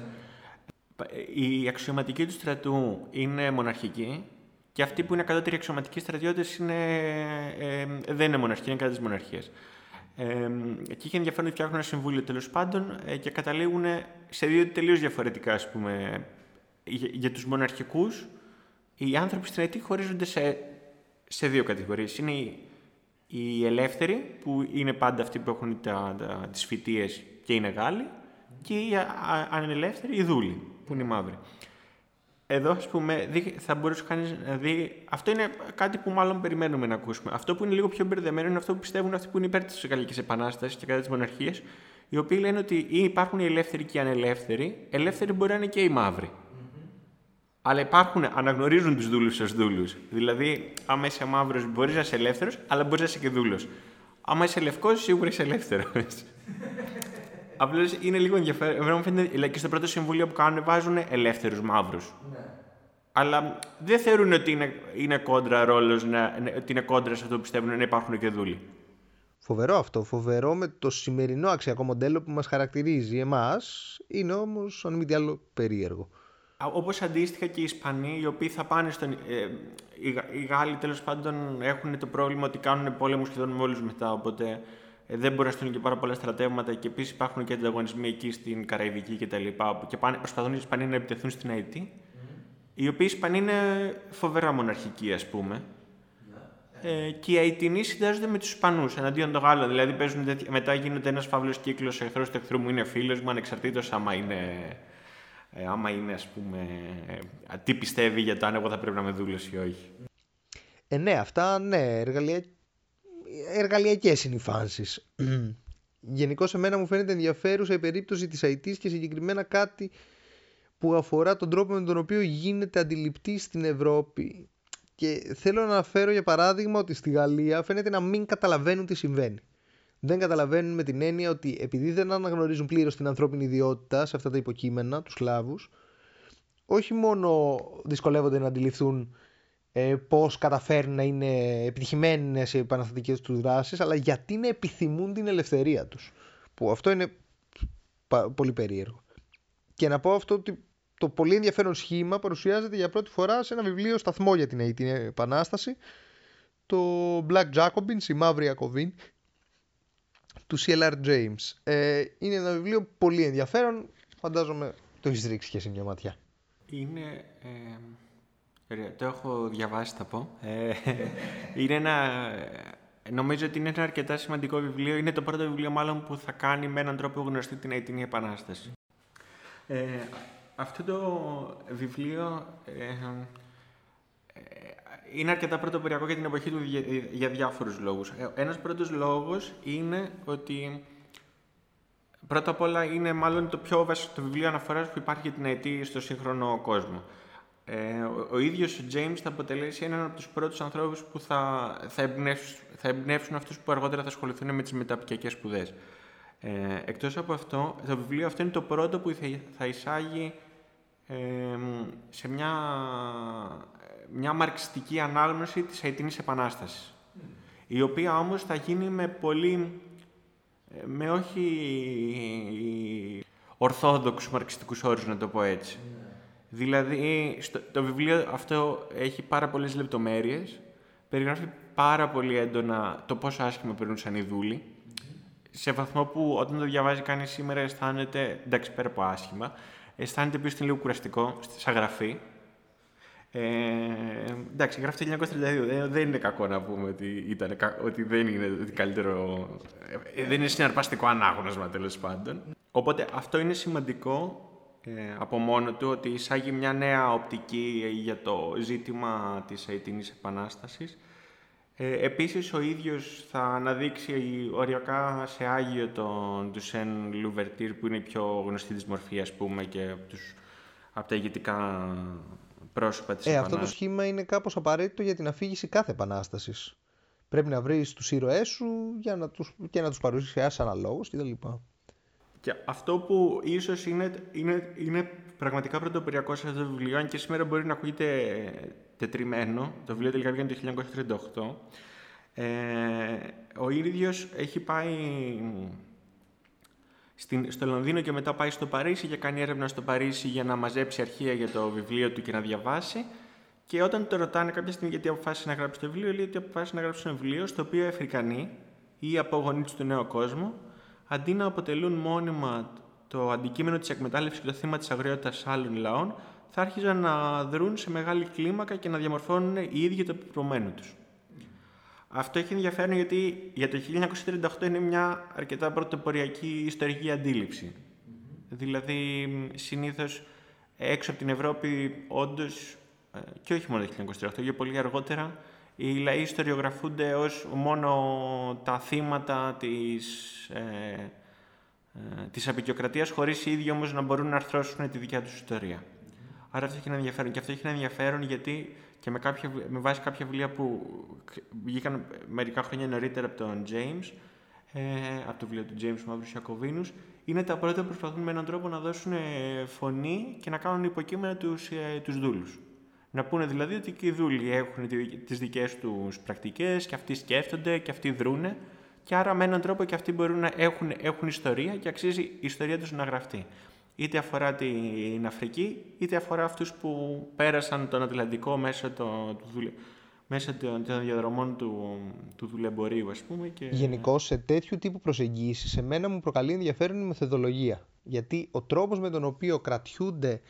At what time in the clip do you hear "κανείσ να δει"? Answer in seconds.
34.08-35.04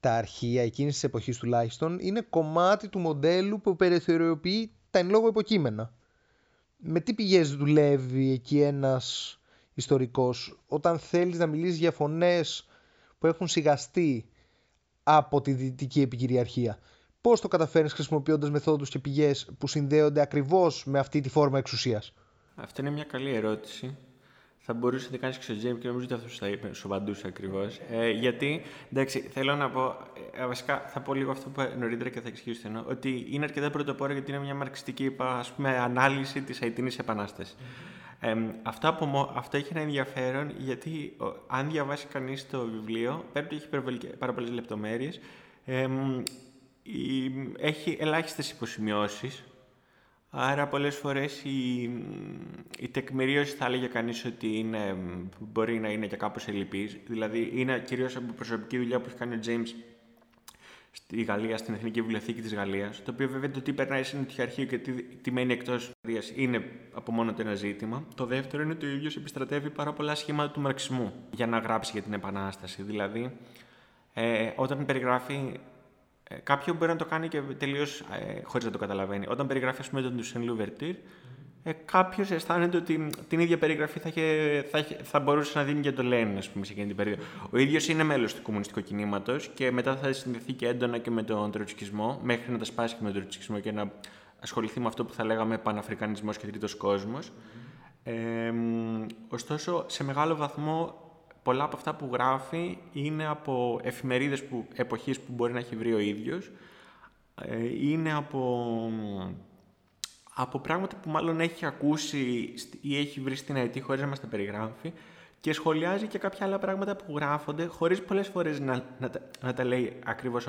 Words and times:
τα 0.00 0.12
αρχεία 0.12 0.62
εκείνης 0.62 0.92
της 0.94 1.04
εποχής 1.04 1.38
τουλάχιστον 1.38 1.98
είναι 2.00 2.20
κομμάτι 2.20 2.88
του 2.88 2.98
μοντέλου 2.98 3.60
που 3.60 3.76
περιθωριοποιεί 3.76 4.72
τα 4.90 4.98
εν 4.98 5.08
λόγω 5.08 5.28
υποκείμενα. 5.28 5.92
Με 6.76 7.00
τι 7.00 7.14
πηγές 7.14 7.56
δουλεύει 7.56 8.30
εκεί 8.30 8.60
ένας 8.60 9.38
ιστορικός 9.74 10.58
όταν 10.66 10.98
θέλεις 10.98 11.38
να 11.38 11.46
μιλήσεις 11.46 11.78
για 11.78 11.90
φωνές 11.92 12.68
που 13.18 13.26
έχουν 13.26 13.48
σιγαστεί 13.48 14.28
από 15.02 15.40
τη 15.40 15.52
δυτική 15.52 16.00
επικυριαρχία. 16.00 16.78
Πώς 17.20 17.40
το 17.40 17.48
καταφέρνεις 17.48 17.92
χρησιμοποιώντας 17.92 18.50
μεθόδους 18.50 18.88
και 18.88 18.98
πηγές 18.98 19.50
που 19.58 19.66
συνδέονται 19.66 20.20
ακριβώς 20.20 20.84
με 20.86 20.98
αυτή 20.98 21.20
τη 21.20 21.28
φόρμα 21.28 21.58
εξουσίας; 21.58 22.12
Αυτή 22.54 22.80
είναι 22.80 22.90
μια 22.90 23.04
καλή 23.04 23.34
ερώτηση 23.34 23.96
θα 24.70 24.76
μπορούσες 24.76 25.10
να 25.10 25.16
κάνεις 25.16 25.36
και 25.36 25.42
στο 25.42 25.54
James 25.54 25.78
και 25.78 25.86
νομίζω 25.86 26.04
ότι 26.04 26.14
αυτό 26.14 26.28
θα 26.28 26.48
είπε, 26.48 26.74
σου 26.74 26.86
απαντούσε 26.86 27.26
ακριβώς. 27.26 27.80
Ε, 27.90 28.10
γιατί, 28.10 28.62
εντάξει, 28.92 29.20
θέλω 29.20 29.54
να 29.54 29.70
πω, 29.70 29.96
ε, 30.32 30.46
βασικά 30.46 30.82
θα 30.86 31.00
πω 31.00 31.14
λίγο 31.14 31.30
αυτό 31.30 31.50
που 31.50 31.60
είπα 31.60 31.74
νωρίτερα 31.76 32.10
και 32.10 32.20
θα 32.20 32.28
εξηγήσω 32.28 32.62
εννοώ, 32.64 32.82
ότι 32.88 33.26
είναι 33.30 33.44
αρκετά 33.44 33.70
πρωτοπόρο 33.70 34.12
γιατί 34.12 34.30
είναι 34.30 34.40
μια 34.40 34.54
μαρξιστική 34.54 35.16
ας 35.18 35.52
πούμε, 35.52 35.78
ανάλυση 35.78 36.42
της 36.42 36.60
Αιτινή 36.60 36.96
Επανάστασης. 37.00 37.56
Ε, 38.20 38.34
αυτό, 38.62 38.88
από, 38.88 39.32
αυτό 39.36 39.56
έχει 39.56 39.68
ένα 39.70 39.80
ενδιαφέρον 39.80 40.52
γιατί 40.58 41.14
ο, 41.18 41.26
αν 41.46 41.70
διαβάσει 41.70 42.06
κανείς 42.06 42.48
το 42.50 42.66
βιβλίο, 42.66 43.24
πέρα 43.32 43.46
έχει 43.50 43.68
πάρα 44.18 44.32
πολλές 44.32 44.50
λεπτομέρειες, 44.50 45.20
ε, 45.64 45.88
έχει 47.58 47.96
ελάχιστες 48.00 48.50
υποσημειώσεις 48.50 49.44
Άρα 50.30 50.68
πολλές 50.68 50.96
φορές 50.96 51.42
η, 51.44 51.82
η 52.78 52.88
τεκμηρίωση 52.90 53.56
θα 53.56 53.66
έλεγε 53.66 53.86
κανείς 53.86 54.24
ότι 54.24 54.58
είναι, 54.58 54.96
μπορεί 55.38 55.78
να 55.78 55.90
είναι 55.90 56.06
και 56.06 56.16
κάπως 56.16 56.48
ελλειπής. 56.48 56.98
Δηλαδή 57.06 57.50
είναι 57.54 57.82
κυρίως 57.86 58.16
από 58.16 58.32
προσωπική 58.32 58.78
δουλειά 58.78 59.00
που 59.00 59.04
έχει 59.08 59.16
κάνει 59.16 59.34
ο 59.34 59.40
James 59.46 59.68
στη 60.90 61.22
Γαλλία, 61.22 61.56
στην 61.56 61.74
Εθνική 61.74 62.00
Βιβλιοθήκη 62.00 62.40
της 62.40 62.54
Γαλλίας, 62.54 63.02
το 63.02 63.10
οποίο 63.10 63.28
βέβαια 63.28 63.50
το 63.50 63.60
τι 63.60 63.72
περνάει 63.72 64.02
σε 64.02 64.42
αρχείο 64.42 64.64
και 64.64 64.78
τι, 64.78 64.92
τι 65.02 65.30
μένει 65.30 65.52
εκτός 65.52 65.90
Γαλλίας 66.02 66.32
είναι 66.34 66.70
από 66.92 67.12
μόνο 67.12 67.32
το 67.32 67.42
ένα 67.42 67.54
ζήτημα. 67.54 68.04
Το 68.14 68.26
δεύτερο 68.26 68.62
είναι 68.62 68.72
ότι 68.72 68.86
ο 68.86 68.88
ίδιος 68.88 69.16
επιστρατεύει 69.16 69.70
πάρα 69.70 69.92
πολλά 69.92 70.14
σχήματα 70.14 70.50
του 70.50 70.60
μαρξισμού 70.60 71.12
για 71.30 71.46
να 71.46 71.58
γράψει 71.58 71.90
για 71.92 72.02
την 72.02 72.12
Επανάσταση. 72.12 72.82
Δηλαδή, 72.82 73.36
ε, 74.14 74.50
όταν 74.56 74.84
περιγράφει 74.84 75.34
ε, 75.34 75.60
κάποιο 76.42 76.74
μπορεί 76.74 76.90
να 76.90 76.96
το 76.96 77.04
κάνει 77.04 77.28
και 77.28 77.40
τελείως 77.40 78.00
ε, 78.00 78.42
χωρίς 78.42 78.66
να 78.66 78.72
το 78.72 78.78
καταλαβαίνει. 78.78 79.26
Όταν 79.28 79.46
περιγράφει, 79.46 79.80
ας 79.80 79.88
πούμε, 79.88 80.02
τον 80.02 80.16
Τουσεν 80.16 80.42
Λουβερτήρ, 80.42 80.94
ε, 81.62 81.72
κάποιος 81.72 82.30
αισθάνεται 82.30 82.76
ότι 82.76 83.10
την 83.28 83.40
ίδια 83.40 83.58
περιγραφή 83.58 83.98
θα, 83.98 84.08
είχε, 84.08 84.62
θα, 84.70 84.86
θα 85.02 85.20
μπορούσε 85.20 85.58
να 85.58 85.64
δίνει 85.64 85.80
και 85.80 85.92
το 85.92 86.02
Λένιν, 86.02 86.38
ας 86.38 86.48
πούμε, 86.48 86.64
σε 86.64 86.72
εκείνη 86.72 86.86
την 86.86 86.96
περίοδο. 86.96 87.22
Ο 87.50 87.58
ίδιος 87.58 87.88
είναι 87.88 88.02
μέλος 88.02 88.34
του 88.34 88.42
κομμουνιστικού 88.42 88.80
κινήματος 88.80 89.50
και 89.54 89.70
μετά 89.70 89.96
θα 89.96 90.12
συνδεθεί 90.12 90.52
και 90.52 90.68
έντονα 90.68 90.98
και 90.98 91.10
με 91.10 91.22
τον 91.22 91.50
τροτσκισμό, 91.50 92.20
μέχρι 92.22 92.52
να 92.52 92.58
τα 92.58 92.64
σπάσει 92.64 92.94
και 92.94 93.00
με 93.02 93.10
τον 93.10 93.20
τροτσκισμό 93.20 93.60
και 93.60 93.72
να 93.72 93.92
ασχοληθεί 94.40 94.80
με 94.80 94.86
αυτό 94.86 95.04
που 95.04 95.14
θα 95.14 95.24
λέγαμε 95.24 95.58
Παναφρικανισμός 95.58 96.38
και 96.38 96.46
Τρίτος 96.46 96.74
Κόσμος. 96.74 97.32
Ε, 98.02 98.52
ωστόσο, 99.28 99.84
σε 99.88 100.04
μεγάλο 100.04 100.36
βαθμό 100.36 101.07
πολλά 101.48 101.64
από 101.64 101.76
αυτά 101.76 101.94
που 101.94 102.08
γράφει 102.12 102.78
είναι 102.92 103.26
από 103.26 103.80
εφημερίδες 103.82 104.44
που, 104.44 104.66
εποχής 104.74 105.20
που 105.20 105.32
μπορεί 105.32 105.52
να 105.52 105.58
έχει 105.58 105.76
βρει 105.76 105.94
ο 105.94 105.98
ίδιος. 105.98 106.50
Ε, 107.34 107.88
είναι 107.88 108.14
από, 108.14 108.92
από 110.34 110.58
πράγματα 110.58 110.96
που 110.96 111.10
μάλλον 111.10 111.40
έχει 111.40 111.66
ακούσει 111.66 112.54
ή 112.80 112.98
έχει 112.98 113.20
βρει 113.20 113.36
στην 113.36 113.56
ΑΕΤ 113.56 113.80
χωρίς 113.80 114.00
να 114.00 114.06
μας 114.06 114.20
τα 114.20 114.26
περιγράφει 114.26 114.92
και 115.40 115.52
σχολιάζει 115.52 116.06
και 116.06 116.18
κάποια 116.18 116.46
άλλα 116.46 116.58
πράγματα 116.58 116.96
που 116.96 117.16
γράφονται 117.16 117.66
χωρίς 117.66 118.02
πολλές 118.02 118.28
φορές 118.28 118.60
να, 118.60 118.84
να, 118.98 119.10
να 119.42 119.54
τα 119.54 119.64
λέει 119.64 119.98
ακριβώς. 120.04 120.48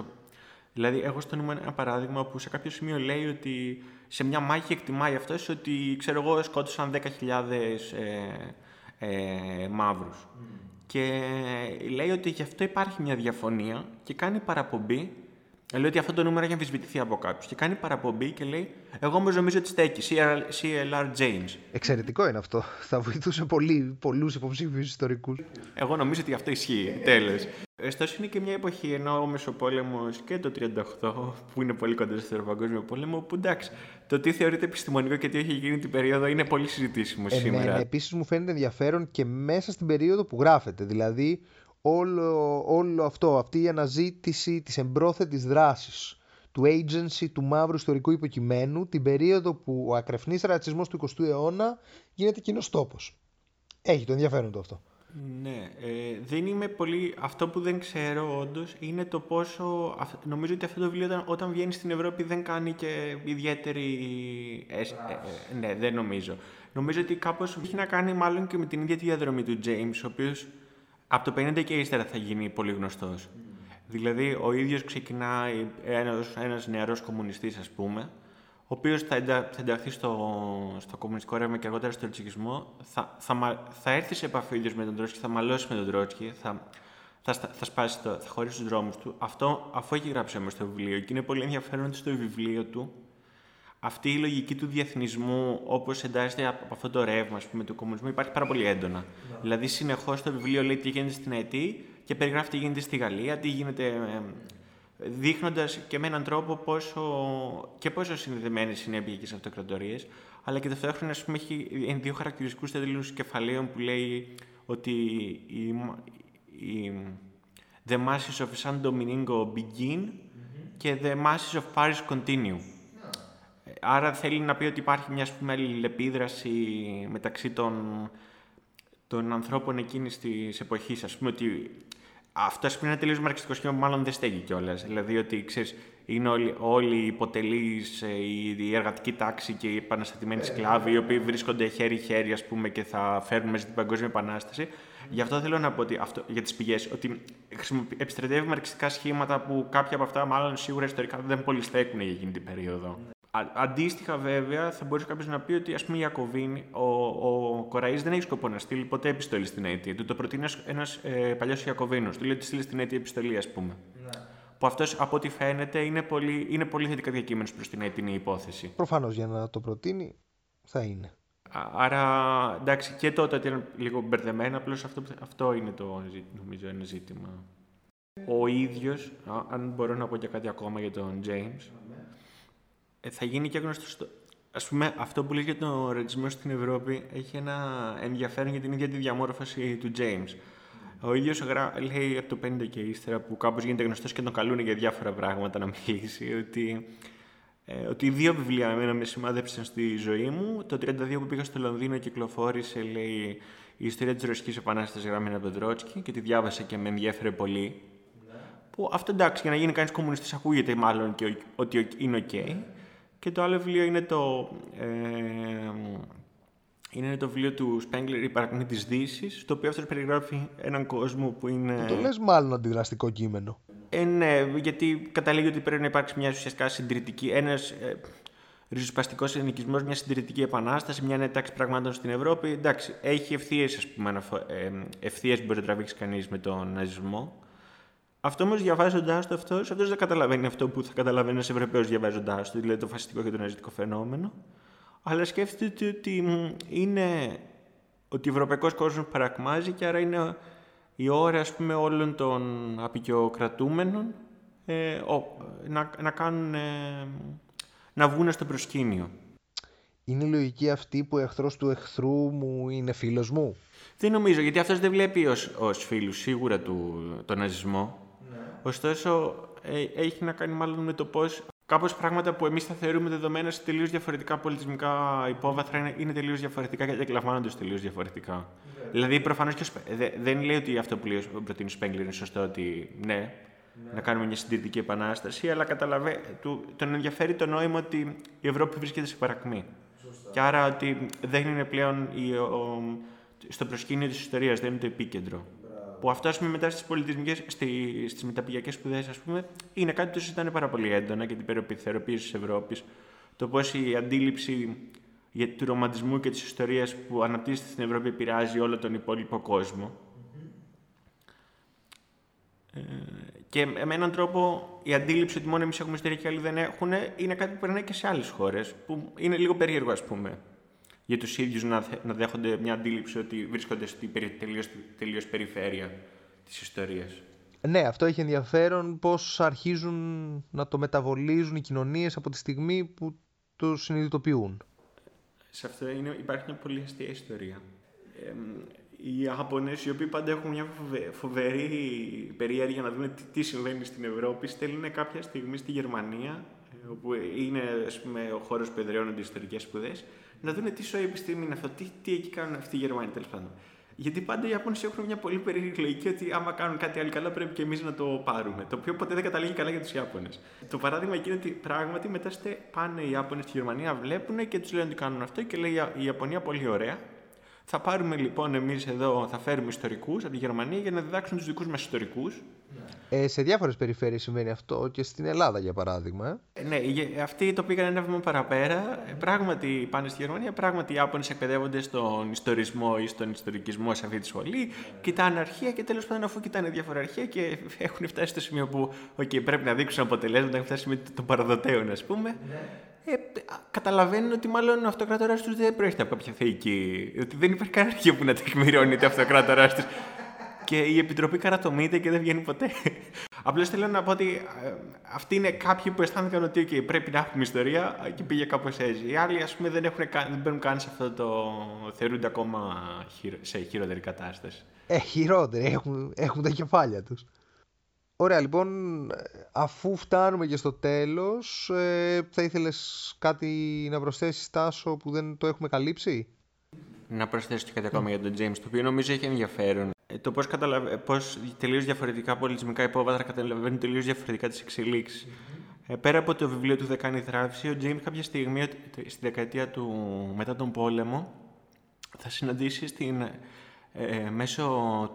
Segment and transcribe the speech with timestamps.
[0.73, 4.73] Δηλαδή, έχω στο νούμερο ένα παράδειγμα που σε κάποιο σημείο λέει ότι σε μια μάχη
[4.73, 7.01] εκτιμάει αυτός ότι, ξέρω εγώ, σκότωσαν 10.000
[7.49, 7.67] ε,
[8.99, 10.27] ε, μαύρους.
[10.91, 11.21] Και
[11.89, 15.12] λέει ότι γι' αυτό υπάρχει μια διαφωνία και κάνει παραπομπή.
[15.73, 17.45] Λέει ότι αυτό το νούμερο έχει αμφισβητηθεί από κάποιους.
[17.45, 20.15] Και κάνει παραπομπή και λέει: Εγώ όμως νομίζω ότι στέκει.
[20.62, 21.58] CLR James.
[21.71, 22.63] Εξαιρετικό είναι αυτό.
[22.82, 23.45] Θα βοηθούσε
[23.99, 25.39] πολλούς υποψήφιους ιστορικούς.
[25.73, 27.01] Εγώ νομίζω ότι αυτό ισχύει.
[27.03, 27.47] Τέλος.
[27.86, 30.51] Ωστόσο είναι και μια εποχή ενώ ο Μεσοπόλεμος και το
[31.01, 33.71] 38, που είναι πολύ κοντά στο Δεύτερο Παγκόσμιο Πόλεμο, που εντάξει,
[34.08, 37.41] το τι θεωρείται επιστημονικό και τι έχει γίνει την περίοδο είναι πολύ συζητήσιμο ε, ναι,
[37.41, 37.73] σήμερα.
[37.73, 40.84] Ναι, Επίσης μου φαίνεται ενδιαφέρον και μέσα στην περίοδο που γράφεται.
[40.84, 41.41] Δηλαδή,
[41.81, 46.17] όλο, όλο αυτό, αυτή η αναζήτηση της εμπρόθετης δράσης
[46.51, 51.77] του agency του μαύρου ιστορικού υποκειμένου την περίοδο που ο ακρεφνής ρατσισμός του 20ου αιώνα
[52.13, 53.19] γίνεται κοινός τόπος.
[53.81, 54.81] Έχει το ενδιαφέρον το αυτό.
[55.41, 57.15] Ναι, ε, δεν είμαι πολύ...
[57.19, 59.95] Αυτό που δεν ξέρω όντως είναι το πόσο...
[60.23, 63.85] Νομίζω ότι αυτό το βιβλίο όταν, όταν βγαίνει στην Ευρώπη δεν κάνει και ιδιαίτερη...
[64.69, 64.85] Ε, ε,
[65.59, 66.37] ναι, δεν νομίζω.
[66.73, 70.01] Νομίζω ότι κάπως έχει να κάνει μάλλον και με την ίδια τη διαδρομή του James,
[70.03, 70.47] ο οποίος
[71.12, 73.24] από το 50 και ύστερα θα γίνει πολύ γνωστός.
[73.24, 73.39] Mm.
[73.88, 78.10] Δηλαδή, ο ίδιος ξεκινάει ένας, ένας νεαρός κομμουνιστής, ας πούμε,
[78.72, 83.15] ο οποίος θα, εντα, θα ενταχθεί στο, στο κομμουνιστικό ρεύμα και αργότερα στο ριτσικισμό, θα,
[83.19, 86.32] θα, θα έρθει σε επαφή ο ίδιος με τον Τρότσκι, θα μαλώσει με τον Τρότσκι,
[86.41, 86.62] θα,
[87.22, 89.15] θα, θα, σπάσει το, θα χωρίσει τους δρόμους του.
[89.17, 91.00] Αυτό αφού έχει γράψει όμως το βιβλίο.
[91.00, 92.93] Και είναι πολύ ενδιαφέρον ότι στο βιβλίο του
[93.79, 98.07] αυτή η λογική του διεθνισμού, όπως εντάσσεται από αυτό το ρεύμα ας πούμε, του κομμουνισμού,
[98.07, 98.99] υπάρχει πάρα πολύ έντονα.
[98.99, 99.31] Yeah.
[99.31, 99.37] Ναι.
[99.41, 101.53] Δηλαδή, συνεχώς το βιβλίο λέει τι γίνεται στην ΑΕΤ
[102.05, 104.21] και περιγράφει τι γίνεται στη Γαλλία, τι γίνεται ε,
[104.97, 107.01] δείχνοντας και με έναν τρόπο πόσο,
[107.77, 110.07] και πόσο συνδεδεμένες είναι οι εμπειρικές αυτοκρατορίες,
[110.43, 114.91] αλλά και ταυτόχρονα ας πούμε, έχει δύο χαρακτηριστικούς τελείους κεφαλαίων που λέει ότι
[115.47, 115.67] η,
[116.51, 116.93] η,
[117.89, 119.99] the masses of San Domingo begin
[120.77, 122.59] και the masses of Paris continue.
[123.79, 126.49] Άρα θέλει να πει ότι υπάρχει μια πούμε, αλληλεπίδραση
[127.11, 128.09] μεταξύ των,
[129.07, 131.03] των ανθρώπων εκείνης της εποχής.
[131.03, 131.71] Ας πούμε ότι
[132.31, 134.83] αυτό ας πούμε είναι τελείως μαρξιστικό σχήμα που μάλλον δεν στέγει κιόλας.
[134.83, 138.07] Δηλαδή ότι ξέρεις, είναι όλοι, όλοι οι υποτελείς, ε,
[138.57, 143.21] η, εργατική τάξη και οι επαναστατημένοι σκλάβοι, οι οποίοι βρίσκονται χέρι-χέρι ας πούμε, και θα
[143.25, 144.67] φέρουν μέσα την Παγκόσμια Επανάσταση.
[145.09, 147.21] Γι' αυτό θέλω να πω ότι αυτό, για τις πηγές, ότι
[147.97, 152.31] επιστρατεύει μαρξιστικά σχήματα που κάποια από αυτά, μάλλον σίγουρα ιστορικά, δεν πολύ στέκουν για εκείνη
[152.31, 152.99] την περίοδο.
[153.53, 157.05] Αντίστοιχα, βέβαια, θα μπορούσε κάποιος να πει ότι ας πούμε, η Ιακωβίνη, ο,
[157.57, 159.95] ο Κοραής δεν έχει σκοπό να στείλει ποτέ επιστολή στην αίτια.
[159.95, 162.17] Του το προτείνει ένας ε, παλιός Ιακωβίνος.
[162.17, 163.77] Του λέει ότι στείλει στην αίτια επιστολή, ας πούμε.
[164.03, 164.09] Ναι.
[164.57, 168.73] Που αυτός, από ό,τι φαίνεται, είναι πολύ, είναι πολύ θετικά διακείμενος προς την αίτια υπόθεση.
[168.75, 170.15] Προφανώς για να το προτείνει
[170.67, 171.13] θα είναι.
[171.73, 176.03] Άρα, εντάξει, και τότε ήταν λίγο μπερδεμένα, απλώς αυτό, αυτό είναι το
[176.37, 177.43] νομίζω ένα ζήτημα.
[178.27, 179.11] Ο ίδιος,
[179.49, 181.88] αν μπορώ να πω και κάτι ακόμα για τον James, ε,
[183.09, 184.07] θα γίνει και γνωστός στο...
[184.51, 187.57] Ας πούμε, αυτό που λέει για τον ρατσισμό στην Ευρώπη έχει ένα
[188.01, 190.35] ενδιαφέρον για την ίδια τη διαμόρφωση του James.
[191.01, 191.43] Ο ίδιος
[191.91, 195.12] λέει από το 50 και ύστερα που κάπως γίνεται γνωστός και τον καλούν για διάφορα
[195.12, 196.88] πράγματα να μιλήσει ότι,
[197.65, 200.63] ε, ότι δύο βιβλία εμένα με σημάδεψαν στη ζωή μου.
[200.63, 203.41] Το 32 που πήγα στο Λονδίνο κυκλοφόρησε λέει
[203.77, 207.32] η ιστορία της Ρωσικής Επανάστασης γραμμένη από τον Τρότσκι και τη διάβασα και με ενδιέφερε
[207.31, 207.81] πολύ.
[208.69, 212.29] Που αυτό εντάξει, για να γίνει κανείς κομμουνιστής ακούγεται μάλλον και ότι είναι OK.
[212.31, 212.55] Okay.
[213.19, 214.86] Και το άλλο βιβλίο είναι το, ε,
[216.91, 221.29] είναι το βιβλίο του Σπέγγλερ «Η παρακμή της Δύσης», στο οποίο αυτός περιγράφει έναν κόσμο
[221.39, 221.86] που είναι...
[221.88, 223.60] Το λες μάλλον αντιδραστικό κείμενο.
[223.89, 227.99] Ε, ναι, γιατί καταλήγει ότι πρέπει να υπάρξει μια ουσιαστικά συντηρητική, ένας ε,
[228.69, 232.49] ριζοσπαστικός ενοικισμό, μια συντηρητική επανάσταση, μια νέα τάξη πραγμάτων στην Ευρώπη.
[232.49, 237.43] Εντάξει, έχει ευθείες ε, που μπορεί να τραβήξει κανείς με τον ναζισμό.
[238.21, 242.51] Αυτό όμως διαβάζοντάς το αυτός, αυτό δεν καταλαβαίνει αυτό που θα καταλαβαίνει ένας Ευρωπαίος διαβάζοντάς
[242.51, 244.32] το, δηλαδή το φασιστικό και το ναζιστικό φαινόμενο.
[245.03, 246.23] Αλλά σκέφτεται ότι
[246.69, 247.39] είναι
[248.08, 250.36] ότι ο ευρωπαϊκός κόσμος παρακμάζει και άρα είναι
[250.95, 254.13] η ώρα ας πούμε, όλων των απεικιοκρατούμενων
[254.65, 255.01] ε,
[255.67, 257.08] να, να, κάνουν, ε,
[257.93, 259.10] να βγουν στο προσκήνιο.
[260.05, 263.55] Είναι η λογική αυτή που ο εχθρός του εχθρού μου είναι φίλος μου;
[263.97, 268.09] Δεν νομίζω, γιατί αυτός δεν βλέπει ως, ως φίλους σίγουρα του, τον ναζισμό.
[268.63, 273.10] Ωστόσο, ε, έχει να κάνει μάλλον με το πώς κάπως πράγματα που εμείς θα θεωρούμε
[273.10, 278.34] δεδομένα σε τελείως διαφορετικά πολιτισμικά υπόβαθρα είναι, είναι τελείως διαφορετικά και εκλαμβάνονται τελείως διαφορετικά.
[278.34, 278.89] Ναι.
[278.91, 282.43] Δηλαδή, προφανώς και δε, δεν λέει ότι αυτό που λέει ο προτείνει Σπέγγλερ είναι σωστό,
[282.43, 286.17] ότι ναι, ναι, να κάνουμε μια συντηρητική επανάσταση, αλλά καταλαβαίνει,
[286.76, 289.65] τον ενδιαφέρει το νόημα ότι η Ευρώπη βρίσκεται σε παρακμή.
[290.02, 290.30] Σωστά.
[290.32, 292.84] Και άρα ότι δεν είναι πλέον η, ο,
[293.48, 295.45] στο προσκήνιο της ιστορίας, δεν είναι το επίκεντρο.
[295.99, 297.43] Που αυτό, πούμε, μετά στις πολιτισμικές,
[298.07, 301.45] στις μεταπηγιακές σπουδές, ας πούμε, είναι κάτι που το συζητάνε πάρα πολύ έντονα για την
[301.45, 302.83] περιοπιθεροποίηση της Ευρώπης.
[303.35, 304.77] Το πώς η αντίληψη
[305.31, 309.91] για του ρομαντισμού και της ιστορίας που αναπτύσσεται στην Ευρώπη επηρεάζει όλο τον υπόλοιπο κόσμο.
[312.73, 312.81] Ε,
[313.49, 316.91] και με έναν τρόπο η αντίληψη ότι μόνο εμείς έχουμε ιστορία και άλλοι δεν έχουν
[317.15, 318.75] είναι κάτι που περνάει και σε άλλες χώρες.
[318.85, 320.38] Που είναι λίγο περίεργο, ας πούμε
[321.10, 325.91] για τους ίδιους να, να δέχονται μια αντίληψη ότι βρίσκονται στην τελείως, τελείως περιφέρεια
[326.45, 327.22] της ιστορίας.
[327.67, 329.98] Ναι, αυτό έχει ενδιαφέρον πώς αρχίζουν
[330.52, 333.19] να το μεταβολίζουν οι κοινωνίες από τη στιγμή που
[333.56, 334.63] το συνειδητοποιούν.
[335.50, 337.62] Σε αυτό είναι, υπάρχει μια πολύ αστεία ιστορία.
[338.26, 338.34] Ε,
[338.98, 340.67] οι Ιαπωνές, οι οποίοι πάντα έχουν μια
[341.12, 346.45] φοβερή περιέργεια να δουν τι, τι συμβαίνει στην Ευρώπη, στέλνουν κάποια στιγμή στη Γερμανία,
[346.84, 350.04] ε, όπου είναι ας πούμε, ο χώρος που εδραιώνονται ιστορικές σπουδές,
[350.41, 353.28] να δουν τι σοϊ επιστήμη είναι αυτό, τι, τι εκεί κάνουν αυτοί οι Γερμανοί τέλος
[353.28, 353.49] πάντων.
[353.95, 357.32] Γιατί πάντα οι Ιάπωνες έχουν μια πολύ περίεργη λογική ότι άμα κάνουν κάτι άλλο καλά
[357.32, 358.65] πρέπει και εμείς να το πάρουμε.
[358.69, 360.39] Το οποίο ποτέ δεν καταλήγει καλά για τους Ιάπωνες.
[360.69, 362.32] Το παράδειγμα εκεί είναι ότι πράγματι μετά
[362.71, 366.04] πάνε οι Ιάπωνες στη Γερμανία, βλέπουν και τους λένε ότι κάνουν αυτό και λέει η
[366.04, 366.97] Ιαπωνία πολύ ωραία.
[367.65, 371.45] Θα πάρουμε λοιπόν εμείς εδώ, θα φέρουμε ιστορικούς από τη Γερμανία για να διδάξουν τους
[371.45, 372.41] δικούς μας ιστορικούς
[373.12, 376.39] ε, σε διάφορες περιφέρειες συμβαίνει αυτό και στην Ελλάδα για παράδειγμα.
[376.53, 376.63] Ε.
[376.63, 376.77] Ναι,
[377.21, 379.03] αυτοί το πήγαν ένα βήμα παραπέρα.
[379.10, 384.05] Ε, πράγματι πάνε στη Γερμανία, πράγματι οι Ιάπωνε εκπαιδεύονται στον ιστορισμό ή στον ιστορικισμό σε
[384.05, 384.71] αυτή τη σχολή.
[385.01, 388.93] Κοιτάνε αρχεία και τέλος πάντων, αφού κοιτάνε διάφορα αρχεία και έχουν φτάσει στο σημείο που
[389.17, 392.36] okay, πρέπει να δείξουν αποτελέσματα, έχουν φτάσει με τον παραδοτέων, ας πούμε.
[392.49, 392.60] Ναι.
[393.05, 393.15] Ε,
[393.71, 397.13] καταλαβαίνουν ότι μάλλον ο αυτοκράτοράς τους δεν προέρχεται από κάποια θεϊκή.
[397.21, 399.86] Ότι δεν υπάρχει κανένα αρχείο που να τεκμηρώνει ότι ο αυτοκράτοράς τους
[400.69, 402.71] και η Επιτροπή καρατομείται και δεν βγαίνει ποτέ.
[403.43, 404.74] Απλώς θέλω να πω ότι ε,
[405.13, 409.09] αυτοί είναι κάποιοι που αισθάνθηκαν ότι okay, πρέπει να έχουμε ιστορία και πήγε κάπως έτσι.
[409.09, 411.53] Οι άλλοι, ας πούμε, δεν, έχουν, δεν μπαίνουν καν σε αυτό το.
[411.93, 412.76] θεωρούνται ακόμα
[413.41, 414.63] σε χειρότερη κατάσταση.
[414.88, 415.65] Ε, χειρότερη.
[415.65, 417.26] Έχουν, έχουν τα κεφάλια τους.
[418.15, 418.67] Ωραία, λοιπόν,
[419.51, 425.47] αφού φτάνουμε και στο τέλος, ε, θα ήθελες κάτι να προσθέσεις, Τάσο, που δεν το
[425.47, 426.28] έχουμε καλύψει;
[427.07, 429.91] Να προσθέσω και κάτι ακόμα για τον James, το οποίο νομίζω έχει ενδιαφέρον.
[430.14, 430.97] Ε, το πώς καταλαβα...
[430.97, 435.28] πώς τελείως διαφορετικά πολιτισμικά υπόβαθρα καταλαβαίνουν τελείως διαφορετικά τις εξελίξεις.
[435.28, 435.93] Mm-hmm.
[435.93, 438.64] Ε, πέρα από το βιβλίο του Δεκάνη Θράψη, ο Τζέιμς κάποια στιγμή
[439.07, 439.88] στη δεκαετία του
[440.36, 441.34] μετά τον πόλεμο
[442.18, 443.22] θα συναντήσει στην,
[443.93, 444.64] ε, μέσω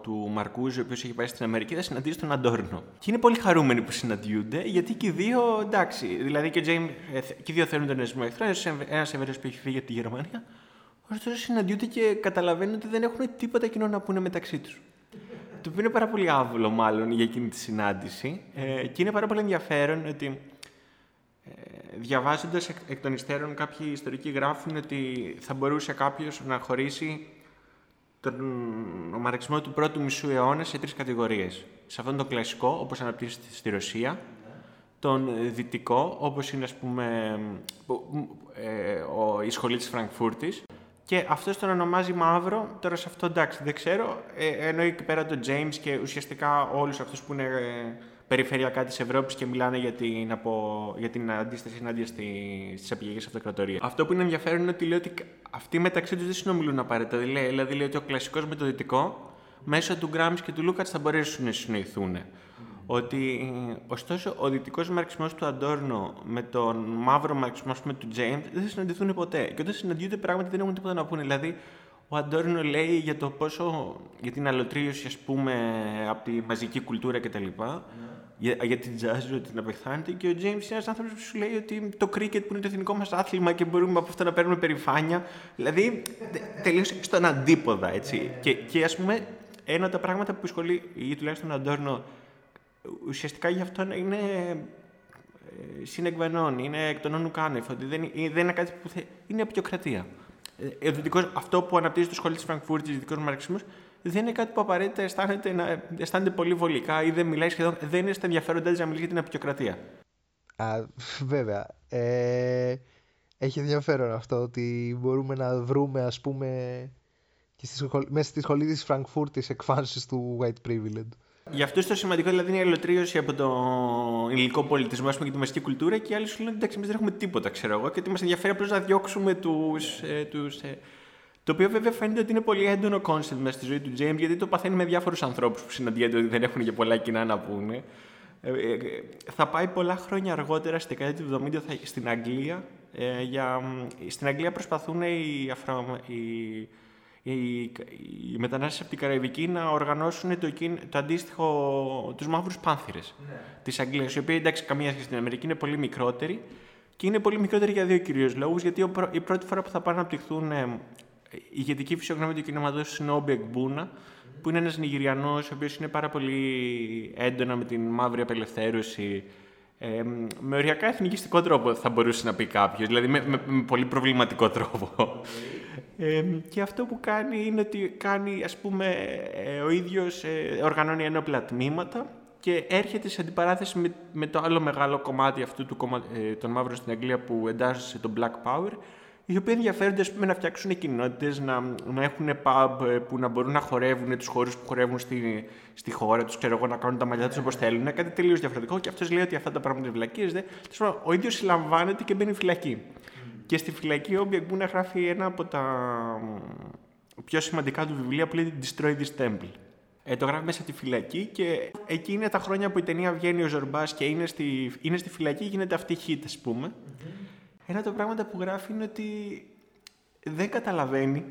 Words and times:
του 0.03 0.29
Μαρκούζου, 0.31 0.79
ο 0.81 0.83
οποίος 0.83 1.03
έχει 1.03 1.13
πάει 1.13 1.27
στην 1.27 1.45
Αμερική, 1.45 1.75
θα 1.75 1.81
συναντήσει 1.81 2.19
τον 2.19 2.31
Αντόρνο. 2.31 2.83
Και 2.99 3.11
είναι 3.11 3.19
πολύ 3.19 3.39
χαρούμενοι 3.39 3.81
που 3.81 3.91
συναντιούνται, 3.91 4.61
γιατί 4.61 4.93
και 4.93 5.07
οι 5.07 5.11
δύο, 5.11 5.59
εντάξει, 5.61 6.07
δηλαδή 6.07 6.49
και, 6.49 6.59
ο 6.59 6.63
James, 6.65 6.89
ε, 7.13 7.19
και 7.19 7.51
οι 7.51 7.55
δύο 7.55 7.65
θέλουν 7.65 7.87
τον 7.87 7.99
εσμό 7.99 8.23
εχθρός, 8.25 8.65
ένας 8.65 9.13
Εβραίος 9.13 9.39
που 9.39 9.47
έχει 9.47 9.59
φύγει 9.59 9.77
από 9.77 9.87
τη 9.87 9.93
Γερμανία, 9.93 10.43
ωστόσο 11.11 11.37
συναντιούνται 11.37 11.85
και 11.85 12.13
καταλαβαίνουν 12.13 12.75
ότι 12.75 12.87
δεν 12.87 13.03
έχουν 13.03 13.29
τίποτα 13.37 13.67
κοινό 13.67 13.87
να 13.87 13.99
πούνε 13.99 14.19
μεταξύ 14.19 14.59
τους. 14.59 14.81
Το 15.61 15.69
οποίο 15.71 15.83
είναι 15.83 15.93
πάρα 15.93 16.07
πολύ 16.07 16.29
άβολο, 16.29 16.69
μάλλον, 16.69 17.11
για 17.11 17.23
εκείνη 17.23 17.47
τη 17.47 17.55
συνάντηση. 17.55 18.41
Ε, 18.55 18.87
και 18.87 19.01
είναι 19.01 19.11
πάρα 19.11 19.27
πολύ 19.27 19.39
ενδιαφέρον 19.39 20.05
ότι 20.07 20.39
ε, 21.45 21.51
διαβάζοντας 21.97 22.69
εκ, 22.69 22.75
εκ 22.87 23.01
των 23.01 23.13
υστέρων, 23.13 23.55
κάποιοι 23.55 23.87
ιστορικοί 23.91 24.29
γράφουν 24.29 24.75
ότι 24.75 25.35
θα 25.39 25.53
μπορούσε 25.53 25.93
κάποιος 25.93 26.41
να 26.45 26.59
χωρίσει 26.59 27.27
τον 28.19 28.41
μαρξισμό 29.19 29.61
του 29.61 29.73
πρώτου 29.73 30.01
μισού 30.01 30.29
αιώνα 30.29 30.63
σε 30.63 30.77
τρεις 30.77 30.93
κατηγορίες. 30.93 31.65
Σε 31.87 32.01
αυτόν 32.01 32.17
τον 32.17 32.27
κλασικό, 32.27 32.77
όπως 32.81 33.01
αναπτύσσεται 33.01 33.45
στη 33.51 33.69
Ρωσία, 33.69 34.19
τον 34.99 35.29
δυτικό, 35.53 36.17
όπως 36.19 36.51
είναι, 36.51 36.63
ας 36.63 36.73
πούμε, 36.73 37.39
ε, 38.53 38.99
ο, 38.99 39.41
η 39.41 39.49
σχολή 39.49 39.77
της 39.77 39.89
Φραγκφούρτης, 39.89 40.63
και 41.05 41.25
αυτός 41.29 41.57
τον 41.57 41.69
ονομάζει 41.69 42.13
μαύρο. 42.13 42.77
Τώρα 42.79 42.95
σε 42.95 43.05
αυτό 43.09 43.25
εντάξει, 43.25 43.63
δεν 43.63 43.73
ξέρω. 43.73 44.23
Ε, 44.35 44.67
εννοεί 44.67 44.87
εκεί 44.87 45.03
πέρα 45.03 45.25
τον 45.25 45.39
James 45.45 45.75
και 45.81 45.99
ουσιαστικά 46.01 46.61
όλους 46.61 46.99
αυτούς 46.99 47.21
που 47.21 47.33
είναι 47.33 47.43
ε, 47.43 48.03
περιφερειακά 48.27 48.83
της 48.83 48.99
Ευρώπης 48.99 49.35
και 49.35 49.45
μιλάνε 49.45 49.77
για 49.77 49.91
την, 49.91 50.31
απο... 50.31 50.95
για 50.97 51.09
την 51.09 51.31
αντίσταση 51.31 51.75
ενάντια 51.79 52.05
στις 52.05 52.91
απειλέ 52.91 53.17
αυτοκρατορία. 53.17 53.79
Αυτό 53.81 54.05
που 54.05 54.13
είναι 54.13 54.23
ενδιαφέρον 54.23 54.59
είναι 54.59 54.69
ότι 54.69 54.85
λέει 54.85 54.97
ότι 54.97 55.13
αυτοί 55.49 55.79
μεταξύ 55.79 56.15
τους 56.15 56.25
δεν 56.25 56.33
συνομιλούν 56.33 56.79
απαραίτητα. 56.79 57.17
Δηλαδή, 57.17 57.45
δηλαδή 57.45 57.73
λέει 57.73 57.87
ότι 57.87 57.97
ο 57.97 58.01
κλασικός 58.01 58.45
με 58.45 58.55
το 58.55 58.65
δυτικό 58.65 59.33
μέσω 59.63 59.95
του 59.95 60.07
Γκράμι 60.07 60.39
και 60.39 60.51
του 60.51 60.63
Λούκατ 60.63 60.87
θα 60.89 60.99
μπορέσουν 60.99 61.45
να 61.45 61.51
συνοηθούν. 61.51 62.17
Ότι 62.85 63.51
ωστόσο 63.87 64.35
ο 64.37 64.49
δυτικός 64.49 64.89
μαρξισμός 64.89 65.33
του 65.33 65.45
Αντόρνο 65.45 66.13
με 66.25 66.41
τον 66.41 66.75
μαύρο 66.77 67.33
μαρξισμό 67.35 67.73
του 67.97 68.07
Τζέιμς 68.07 68.45
δεν 68.53 68.63
θα 68.63 68.69
συναντηθούν 68.69 69.13
ποτέ. 69.13 69.43
Και 69.43 69.61
όταν 69.61 69.73
συναντιούνται 69.73 70.17
πράγματι 70.17 70.49
δεν 70.49 70.59
έχουν 70.59 70.73
τίποτα 70.73 70.93
να 70.93 71.05
πούνε. 71.05 71.21
Δηλαδή, 71.21 71.55
ο 72.07 72.17
Αντόρνο 72.17 72.63
λέει 72.63 72.97
για 72.97 73.17
το 73.17 73.29
πόσο. 73.29 73.95
για 74.21 74.31
την 74.31 74.47
αλωτρίωση, 74.47 75.07
ας 75.07 75.17
πούμε, 75.17 75.53
από 76.09 76.23
τη 76.23 76.31
μαζική 76.31 76.79
κουλτούρα 76.79 77.19
κτλ. 77.19 77.45
Yeah 77.57 77.81
για, 78.37 78.57
για 78.61 78.77
την 78.77 78.91
jazz 79.01 79.35
ότι 79.35 79.49
να 79.53 79.63
πεθάνεται 79.63 80.11
και 80.11 80.27
ο 80.27 80.31
James 80.31 80.43
είναι 80.43 80.63
ένας 80.69 80.87
άνθρωπος 80.87 81.13
που 81.13 81.19
σου 81.19 81.37
λέει 81.37 81.55
ότι 81.55 81.89
το 81.97 82.09
cricket 82.15 82.41
που 82.47 82.53
είναι 82.53 82.59
το 82.59 82.67
εθνικό 82.67 82.95
μας 82.95 83.13
άθλημα 83.13 83.51
και 83.51 83.65
μπορούμε 83.65 83.99
από 83.99 84.07
αυτό 84.09 84.23
να 84.23 84.33
παίρνουμε 84.33 84.57
περηφάνεια. 84.57 85.23
Δηλαδή, 85.55 86.01
τελείως 86.63 86.93
στον 87.01 87.25
αντίποδα, 87.25 87.93
έτσι. 87.93 88.31
Και, 88.41 88.53
και 88.53 88.83
ας 88.83 88.95
πούμε, 88.95 89.27
ένα 89.65 89.85
από 89.85 89.95
τα 89.95 89.99
πράγματα 90.01 90.33
που 90.33 90.47
σχολεί, 90.47 90.81
ή 90.95 91.15
τουλάχιστον 91.15 91.51
ο 91.51 91.53
Αντόρνο, 91.53 92.03
ουσιαστικά 93.07 93.49
γι' 93.49 93.61
αυτό 93.61 93.93
είναι 93.93 94.17
ε, 95.81 95.85
συνεκβενών, 95.85 96.59
είναι 96.59 96.87
εκ 96.87 96.99
των 96.99 97.13
όνου 97.13 97.31
κάνευ, 97.31 97.69
ότι 97.69 97.85
δεν, 97.85 98.11
δεν 98.13 98.43
είναι 98.43 98.53
κάτι 98.53 98.71
που 98.81 98.89
θε, 98.89 99.01
είναι 99.27 99.41
απεικιοκρατία. 99.41 100.05
Ε, 100.79 100.91
αυτό 101.33 101.61
που 101.61 101.77
αναπτύσσει 101.77 102.09
το 102.09 102.15
σχολείο 102.15 102.35
της 102.35 102.45
Φραγκφούρτης, 102.45 102.89
ο 102.89 102.93
δυτικός 102.93 103.17
μαρξισμός, 103.17 103.63
δεν 104.01 104.21
είναι 104.21 104.31
κάτι 104.31 104.53
που 104.53 104.61
απαραίτητα 104.61 105.01
αισθάνεται, 105.01 105.51
να, 105.51 105.83
αισθάνεται 105.97 106.29
πολύ 106.29 106.53
βολικά 106.53 107.03
ή 107.03 107.11
δεν 107.11 107.27
μιλάει 107.27 107.49
σχεδόν. 107.49 107.77
Δεν 107.81 107.99
είναι 107.99 108.13
στα 108.13 108.25
ενδιαφέροντά 108.25 108.69
της 108.69 108.79
να 108.79 108.85
μιλήσει 108.85 109.01
για 109.01 109.09
την 109.09 109.17
απεικιοκρατία. 109.17 109.77
Α, 110.55 110.85
βέβαια. 111.25 111.67
Ε, 111.89 112.75
έχει 113.37 113.59
ενδιαφέρον 113.59 114.11
αυτό 114.11 114.35
ότι 114.35 114.97
μπορούμε 114.99 115.35
να 115.35 115.61
βρούμε, 115.61 116.01
ας 116.01 116.21
πούμε, 116.21 116.49
και 117.55 117.65
στη 117.65 117.75
σχολ... 117.77 118.05
μέσα 118.09 118.29
στη 118.29 118.41
σχολή 118.41 118.65
της 118.65 118.83
Φραγκφούρτης 118.83 119.49
εκφάνσεις 119.49 120.05
του 120.05 120.37
White 120.41 120.69
Privilege. 120.69 121.09
Γι' 121.51 121.63
αυτό 121.63 121.87
το 121.87 121.95
σημαντικό 121.95 122.29
δηλαδή 122.29 122.49
είναι 122.49 122.57
η 122.57 122.61
αλλοτρίωση 122.61 123.17
από 123.17 123.33
το 123.33 124.29
υλικό 124.31 124.63
πολιτισμό 124.63 125.09
πούμε, 125.09 125.25
και 125.25 125.31
τη 125.31 125.37
μαζική 125.37 125.59
κουλτούρα 125.59 125.97
και 125.97 126.13
οι 126.13 126.15
άλλοι 126.15 126.27
σου 126.27 126.43
λένε 126.43 126.55
εντάξει, 126.55 126.75
εμείς 126.75 126.87
δεν 126.87 126.97
έχουμε 126.97 127.11
τίποτα, 127.11 127.49
ξέρω 127.49 127.73
εγώ, 127.73 127.89
και 127.89 127.99
ότι 127.99 128.09
μας 128.09 128.21
ενδιαφέρει 128.21 128.53
απλώς 128.53 128.69
να 128.69 128.79
διώξουμε 128.79 129.33
τους 129.33 130.01
ε, 130.01 130.27
τους, 130.31 130.61
ε, 130.61 130.77
το 131.43 131.51
οποίο 131.51 131.69
βέβαια 131.69 131.91
φαίνεται 131.91 132.19
ότι 132.19 132.31
είναι 132.31 132.41
πολύ 132.41 132.65
έντονο 132.65 132.99
concept 132.99 133.41
μέσα 133.41 133.57
στη 133.57 133.65
ζωή 133.65 133.79
του 133.79 133.89
James, 133.89 134.17
γιατί 134.17 134.35
το 134.35 134.47
παθαίνει 134.47 134.75
με 134.75 134.85
διάφορους 134.85 135.23
ανθρώπους 135.23 135.61
που 135.61 135.71
συναντιέται 135.71 136.17
ότι 136.17 136.27
δεν 136.27 136.43
έχουν 136.43 136.63
και 136.63 136.71
πολλά 136.71 136.97
κοινά 136.97 137.25
να 137.25 137.39
πούνε. 137.39 137.83
Ε, 138.41 138.49
ε, 138.49 138.77
θα 139.31 139.47
πάει 139.47 139.67
πολλά 139.67 139.95
χρόνια 139.95 140.33
αργότερα, 140.33 140.79
στη 140.79 140.95
δεκαετία 140.95 141.25
του 141.25 141.49
70, 141.53 141.59
στην 141.83 142.09
Αγγλία. 142.09 142.63
Ε, 142.93 143.21
για, 143.21 143.61
στην 144.07 144.27
Αγγλία 144.27 144.51
προσπαθούν 144.51 145.01
οι, 145.01 145.49
Αφρο, 145.51 145.99
οι, 146.07 146.15
οι, 147.31 147.61
οι 147.61 148.37
μετανάστες 148.37 148.81
από 148.81 148.89
την 148.89 148.99
Καραϊβική 148.99 149.47
να 149.47 149.69
οργανώσουν 149.69 150.39
το, 150.39 150.53
το 150.89 150.97
αντίστοιχο, 150.97 152.13
τους 152.17 152.27
μαύρους 152.27 152.57
πάνθυρες 152.57 153.15
ναι. 153.27 153.41
της 153.63 153.79
Αγγλίας, 153.79 154.15
οι 154.15 154.19
οποίοι 154.19 154.37
εντάξει 154.39 154.63
καμία 154.63 154.89
σχέση 154.89 155.05
στην 155.05 155.17
Αμερική 155.17 155.45
είναι 155.45 155.55
πολύ 155.55 155.77
μικρότεροι 155.77 156.41
και 156.95 157.07
είναι 157.07 157.19
πολύ 157.19 157.39
μικρότεροι 157.39 157.71
για 157.71 157.85
δύο 157.85 157.97
κυρίως 157.97 158.35
λόγους, 158.35 158.61
γιατί 158.61 158.91
η 159.11 159.19
πρώτη 159.19 159.45
φορά 159.45 159.61
που 159.61 159.69
θα 159.69 159.81
πάνε 159.81 159.95
να 159.95 160.01
αναπτυχθούν 160.01 160.51
η 160.51 160.79
ηγετική 161.49 161.95
φυσιογνώμη 161.95 162.33
του 162.33 162.41
κινηματογράφου 162.41 163.03
είναι 163.03 163.11
ο 163.11 163.15
Όμπι 163.15 163.31
Εκμπούνα, 163.31 163.91
που 164.41 164.49
είναι 164.49 164.57
ένας 164.57 164.77
Νιγηριανός, 164.77 165.51
ο 165.51 165.53
οποίος 165.55 165.75
είναι 165.75 165.87
πάρα 165.87 166.09
πολύ 166.09 167.13
έντονα 167.17 167.55
με 167.55 167.65
την 167.65 167.81
μαύρη 167.81 168.21
απελευθέρωση. 168.21 169.23
Ε, 169.79 170.03
με 170.39 170.55
οριακά 170.55 170.87
εθνικιστικό 170.87 171.41
τρόπο 171.41 171.75
θα 171.75 171.89
μπορούσε 171.89 172.25
να 172.25 172.33
πει 172.33 172.45
κάποιος, 172.45 172.87
δηλαδή 172.87 173.07
με, 173.07 173.23
με, 173.27 173.41
με, 173.45 173.63
πολύ 173.63 173.85
προβληματικό 173.85 174.49
τρόπο. 174.49 175.21
Ε, 175.97 176.21
και 176.49 176.61
αυτό 176.61 176.85
που 176.85 176.97
κάνει 177.01 177.45
είναι 177.45 177.61
ότι 177.61 177.95
κάνει, 177.97 178.43
ας 178.43 178.57
πούμε, 178.57 178.85
ε, 179.33 179.59
ο 179.59 179.69
ίδιος 179.69 180.23
ε, 180.23 180.59
οργανώνει 180.63 181.03
ένοπλα 181.03 181.45
τμήματα 181.45 182.05
και 182.39 182.65
έρχεται 182.69 183.09
σε 183.09 183.21
αντιπαράθεση 183.21 183.77
με, 183.77 183.93
με 184.13 184.27
το 184.27 184.39
άλλο 184.43 184.59
μεγάλο 184.59 184.99
κομμάτι 184.99 185.41
αυτού 185.41 185.65
του, 185.65 185.77
ε, 186.15 186.33
των 186.33 186.51
μαύρων 186.51 186.75
στην 186.75 186.91
Αγγλία 186.91 187.19
που 187.19 187.47
εντάσσεται 187.47 187.87
σε 187.87 187.99
το 187.99 188.11
Black 188.17 188.49
Power, 188.49 188.71
οι 189.25 189.37
οποίοι 189.37 189.53
ενδιαφέρονται 189.57 190.03
πούμε, 190.03 190.25
να 190.25 190.33
φτιάξουν 190.33 190.77
κοινότητες, 190.77 191.39
να, 191.39 191.59
να 191.93 192.03
έχουν 192.03 192.29
pub 192.43 192.87
ε, 192.87 192.97
που 192.97 193.17
να 193.19 193.27
μπορούν 193.27 193.51
να 193.51 193.59
χορεύουν 193.59 194.17
τους 194.17 194.27
χώρους 194.27 194.57
που 194.57 194.67
χορεύουν 194.67 194.99
στη, 194.99 195.45
στη 195.73 195.91
χώρα 195.91 196.25
τους, 196.25 196.37
ξέρω 196.37 196.57
εγώ, 196.57 196.67
να 196.67 196.77
κάνουν 196.77 196.97
τα 196.99 197.05
μαλλιά 197.05 197.27
τους 197.27 197.37
όπως 197.37 197.55
θέλουν. 197.55 197.83
Κάτι 197.83 198.09
τελείως 198.09 198.39
διαφορετικό 198.39 198.79
και 198.79 198.89
αυτός 198.89 199.11
λέει 199.11 199.23
ότι 199.23 199.35
αυτά 199.35 199.51
τα 199.51 199.59
πράγματα 199.59 199.87
είναι 199.87 199.97
βλακίε. 199.97 200.43
Ο 201.03 201.13
ίδιος 201.13 201.33
συλλαμβάνεται 201.33 202.03
και 202.03 202.13
μπαίνει 202.13 202.33
φυλακή. 202.33 202.81
Mm. 203.45 203.47
Και 203.47 203.57
στη 203.57 203.71
φυλακή 203.71 204.15
ο 204.15 204.25
Μπιαγκούνα 204.25 204.65
γράφει 204.65 205.05
ένα 205.05 205.25
από 205.25 205.45
τα 205.45 205.63
πιο 207.25 207.39
σημαντικά 207.39 207.85
του 207.85 207.95
βιβλία 207.95 208.27
που 208.27 208.35
λέει 208.35 208.53
Destroy 208.61 208.95
this 208.97 209.21
Temple. 209.21 209.51
Ε, 210.03 210.15
το 210.15 210.25
γράφει 210.25 210.45
μέσα 210.45 210.61
στη 210.61 210.71
φυλακή 210.71 211.29
και 211.31 211.71
εκεί 211.85 212.13
είναι 212.13 212.29
τα 212.29 212.39
χρόνια 212.39 212.71
που 212.71 212.77
η 212.77 212.83
ταινία 212.83 213.11
βγαίνει 213.11 213.43
ο 213.43 213.47
Ζορμπάς 213.47 213.93
και 213.93 214.05
είναι 214.05 214.25
στη, 214.25 214.71
είναι 214.81 214.97
στη 214.97 215.09
φυλακή, 215.09 215.43
γίνεται 215.45 215.75
αυτή 215.75 215.93
η 215.93 215.97
hit, 216.07 216.19
ας 216.25 216.37
πούμε. 216.37 216.67
Mm-hmm. 216.67 217.25
Ένα 217.67 217.79
από 217.79 217.87
τα 217.89 217.93
πράγματα 217.93 218.25
που 218.25 218.39
γράφει 218.39 218.71
είναι 218.71 218.83
ότι 218.83 219.03
δεν 220.23 220.49
καταλαβαίνει, 220.49 221.25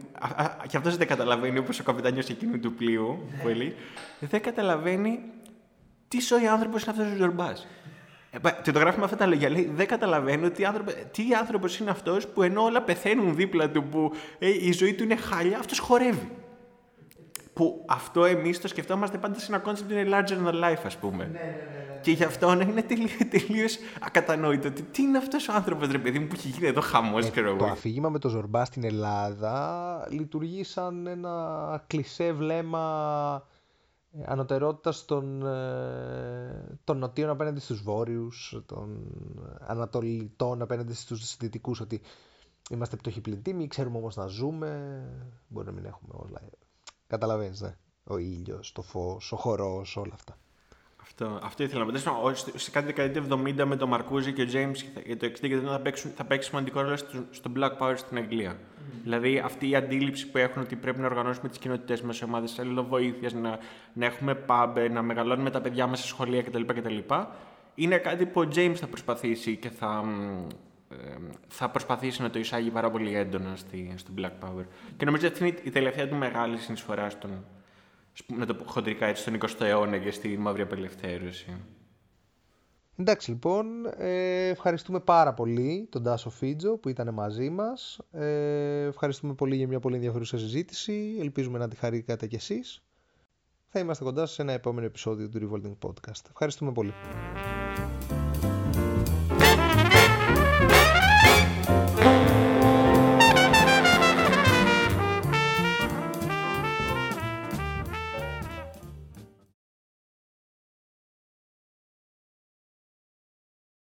και 0.69 0.77
αυτός 0.77 0.97
δεν 0.97 1.07
καταλαβαίνει 1.07 1.59
όπως 1.59 1.81
ο 1.81 1.83
καπετάνιος 1.83 2.23
εκείνου 2.31 2.61
του 2.61 2.73
πλοίου, 2.73 3.19
που 3.43 3.49
έλεγε, 3.49 3.73
δεν 4.21 4.41
καταλαβαίνει 4.41 5.21
τι 6.09 6.21
σόι 6.21 6.47
άνθρωπος 6.47 6.83
είναι 6.83 6.91
αυτός 6.91 7.13
ο 7.13 7.17
Ζορμπάς. 7.17 7.67
Ε, 8.43 8.51
και 8.63 8.73
το 8.73 8.79
γράφει 8.79 8.99
με 8.99 9.05
αυτά 9.05 9.17
τα 9.17 9.27
λόγια. 9.27 9.51
Λέει, 9.51 9.71
δεν 9.75 9.87
καταλαβαίνει 9.87 10.45
ότι 10.45 10.65
άνθρωπο, 10.65 10.93
τι 11.11 11.23
άνθρωπος 11.39 11.79
είναι 11.79 11.91
αυτός 11.91 12.27
που 12.27 12.43
ενώ 12.43 12.63
όλα 12.63 12.83
πεθαίνουν 12.83 13.35
δίπλα 13.35 13.71
του, 13.71 13.85
που 13.85 14.13
ε, 14.39 14.49
η 14.49 14.73
ζωή 14.73 14.95
του 14.95 15.03
είναι 15.03 15.17
χάλια, 15.17 15.59
αυτός 15.59 15.79
χορεύει. 15.79 16.31
Που 17.53 17.85
αυτό 17.89 18.25
εμείς 18.25 18.61
το 18.61 18.69
σκεφτόμαστε 18.69 19.19
πάντα 19.19 19.39
σε 19.39 19.47
ένα 19.49 19.59
concept 19.59 19.93
που 19.93 19.99
είναι 19.99 20.19
larger 20.19 20.49
than 20.49 20.55
life, 20.55 20.83
ας 20.85 20.97
πούμε. 20.97 21.25
Ναι, 21.25 21.31
ναι, 21.33 21.39
ναι. 21.39 22.01
Και 22.01 22.11
γι' 22.11 22.25
αυτό 22.25 22.53
είναι 22.53 22.83
τελείως 23.31 23.79
ακατανόητο. 24.01 24.71
Τι 24.71 25.03
είναι 25.03 25.19
αυτός 25.19 25.49
ο 25.49 25.53
άνθρωπος, 25.53 25.89
ρε 25.91 25.99
παιδί 25.99 26.19
μου, 26.19 26.27
που 26.27 26.35
έχει 26.39 26.49
γίνει 26.49 26.67
εδώ 26.67 26.81
χαμός, 26.81 27.27
ε, 27.27 27.31
ξέρω 27.31 27.49
εγώ. 27.49 27.57
Το 27.57 27.65
αφήγημα 27.65 28.09
με 28.09 28.19
το 28.19 28.29
Ζορμπά 28.29 28.65
στην 28.65 28.85
Ελλάδα 28.85 30.07
λειτουργεί 30.11 30.65
σαν 30.65 31.07
ένα 31.07 31.85
κλισέ 31.87 32.33
βλέμμα 32.33 33.47
ε, 34.19 34.23
ανωτερότητας 34.27 35.05
των, 35.05 35.47
ε, 35.47 36.79
των 36.85 36.99
νοτίων 36.99 37.31
απέναντι 37.31 37.61
στους 37.61 37.83
βόρειους, 37.83 38.63
των 38.67 38.99
ανατολιτών 39.61 40.63
απέναντι 40.63 40.95
στους 40.95 41.37
δυτικούς, 41.37 41.81
ότι 41.81 42.01
είμαστε 42.71 42.97
πτωχοί 42.97 43.21
ξέρουμε 43.69 43.97
όμως 43.97 44.17
να 44.17 44.27
ζούμε, 44.27 45.03
μπορεί 45.49 45.67
να 45.67 45.73
μην 45.73 45.85
έχουμε 45.85 46.15
όλα. 46.17 46.41
Καταλαβαίνεις, 47.07 47.61
ναι. 47.61 47.77
Ο 48.05 48.17
ήλιος, 48.19 48.73
το 48.73 48.83
φως, 48.83 49.33
ο 49.33 49.37
χορός, 49.37 49.97
όλα 49.97 50.15
αυτά. 50.15 50.39
Αυτό, 51.05 51.39
αυτό 51.43 51.63
ήθελα 51.63 51.85
να 51.85 51.93
πω. 51.93 52.35
Σε 52.55 52.71
κάτι 52.71 52.87
δεκαετία 52.87 53.23
70 53.31 53.65
με 53.65 53.77
τον 53.77 53.89
Μαρκούζη 53.89 54.33
και 54.33 54.43
ο 54.43 54.47
Τζέιμς 54.47 54.85
για 55.07 55.17
το 55.17 55.27
60 55.27 55.31
και 55.41 55.59
το 55.59 55.69
θα, 55.69 55.81
παίξουν, 55.81 56.11
θα 56.17 56.25
παίξει 56.25 56.49
σημαντικό 56.49 56.81
ρόλο 56.81 56.97
στο 57.31 57.53
Black 57.57 57.71
Power 57.79 57.93
στην 57.97 58.17
Αγγλία. 58.17 58.53
Mm. 58.53 58.83
Δηλαδή 59.03 59.39
αυτή 59.39 59.69
η 59.69 59.77
αντίληψη 59.77 60.31
που 60.31 60.39
έχουν 60.39 60.63
ότι 60.63 60.77
πρέπει 60.77 61.01
να 61.01 61.07
οργανώσουμε 61.07 61.49
τις 61.49 61.59
κοινότητές 61.59 62.03
μας 62.03 62.17
σε 62.17 62.25
ομάδες 62.25 62.59
αλληλοβοήθειας, 62.59 63.33
να, 63.33 63.59
να 63.93 64.07
έχουμε 64.07 64.45
pub, 64.47 64.89
να 64.91 65.03
μεγαλώνουμε 65.03 65.51
τα 65.51 65.61
παιδιά 65.61 65.87
μας 65.87 66.01
σε 66.01 66.07
σχολεία 66.07 66.43
κτλ. 66.43 66.63
κτλ. 66.63 66.99
Είναι 67.75 67.99
κάτι 67.99 68.27
που 68.27 68.41
ο 68.41 68.49
James 68.55 68.75
θα 68.75 68.87
προσπαθήσει 68.87 69.57
και 69.57 69.71
θα, 69.71 70.05
θα 71.49 71.69
προσπαθήσει 71.69 72.23
να 72.23 72.31
το 72.31 72.39
εισάγει 72.39 72.71
πάρα 72.71 72.91
πολύ 72.91 73.17
έντονα 73.17 73.57
στη, 73.57 73.95
στο 73.97 74.11
Black 74.19 74.47
Power. 74.47 74.65
Και 74.97 75.05
νομίζω 75.05 75.27
ότι 75.27 75.35
αυτή 75.35 75.49
είναι 75.49 75.59
η 75.63 75.71
τελευταία 75.71 76.09
του 76.09 76.17
μεγάλη 76.17 76.57
συνεισφορά 76.57 77.11
στον, 77.11 77.45
να 78.27 78.47
το 78.47 78.55
πω 78.55 78.65
χοντρικά 78.65 79.07
έτσι, 79.07 79.23
στον 79.23 79.39
20ο 79.41 79.67
αιώνα 79.67 79.99
και 79.99 80.11
στη 80.11 80.39
μαύρη 80.39 80.63
απελευθέρωση. 80.63 81.57
Εντάξει 82.97 83.31
λοιπόν, 83.31 83.67
ε, 83.97 84.49
ευχαριστούμε 84.49 85.01
πάρα 85.01 85.35
πολύ 85.35 85.89
τον 85.91 86.03
Τάσο 86.03 86.31
Φίτζο 86.31 86.77
που 86.77 86.89
ήταν 86.89 87.15
μαζί 87.15 87.51
μας. 87.51 87.99
Ε, 88.13 88.85
ευχαριστούμε 88.85 89.35
πολύ 89.35 89.57
για 89.57 89.69
μια 89.69 89.81
πολύ 89.81 89.95
ενδιαφέρουσα 89.95 90.39
συζήτηση. 90.39 91.17
Ελπίζουμε 91.21 91.59
να 91.59 91.69
τη 91.69 91.77
χαρήκατε 91.77 92.27
κι 92.27 92.35
εσείς. 92.35 92.83
Θα 93.69 93.79
είμαστε 93.79 94.05
κοντά 94.05 94.27
σε 94.27 94.43
ένα 94.43 94.53
επόμενο 94.53 94.87
επεισόδιο 94.87 95.29
του 95.29 95.39
Revolting 95.43 95.89
Podcast. 95.89 96.21
Ευχαριστούμε 96.31 96.73
πολύ. 96.73 96.93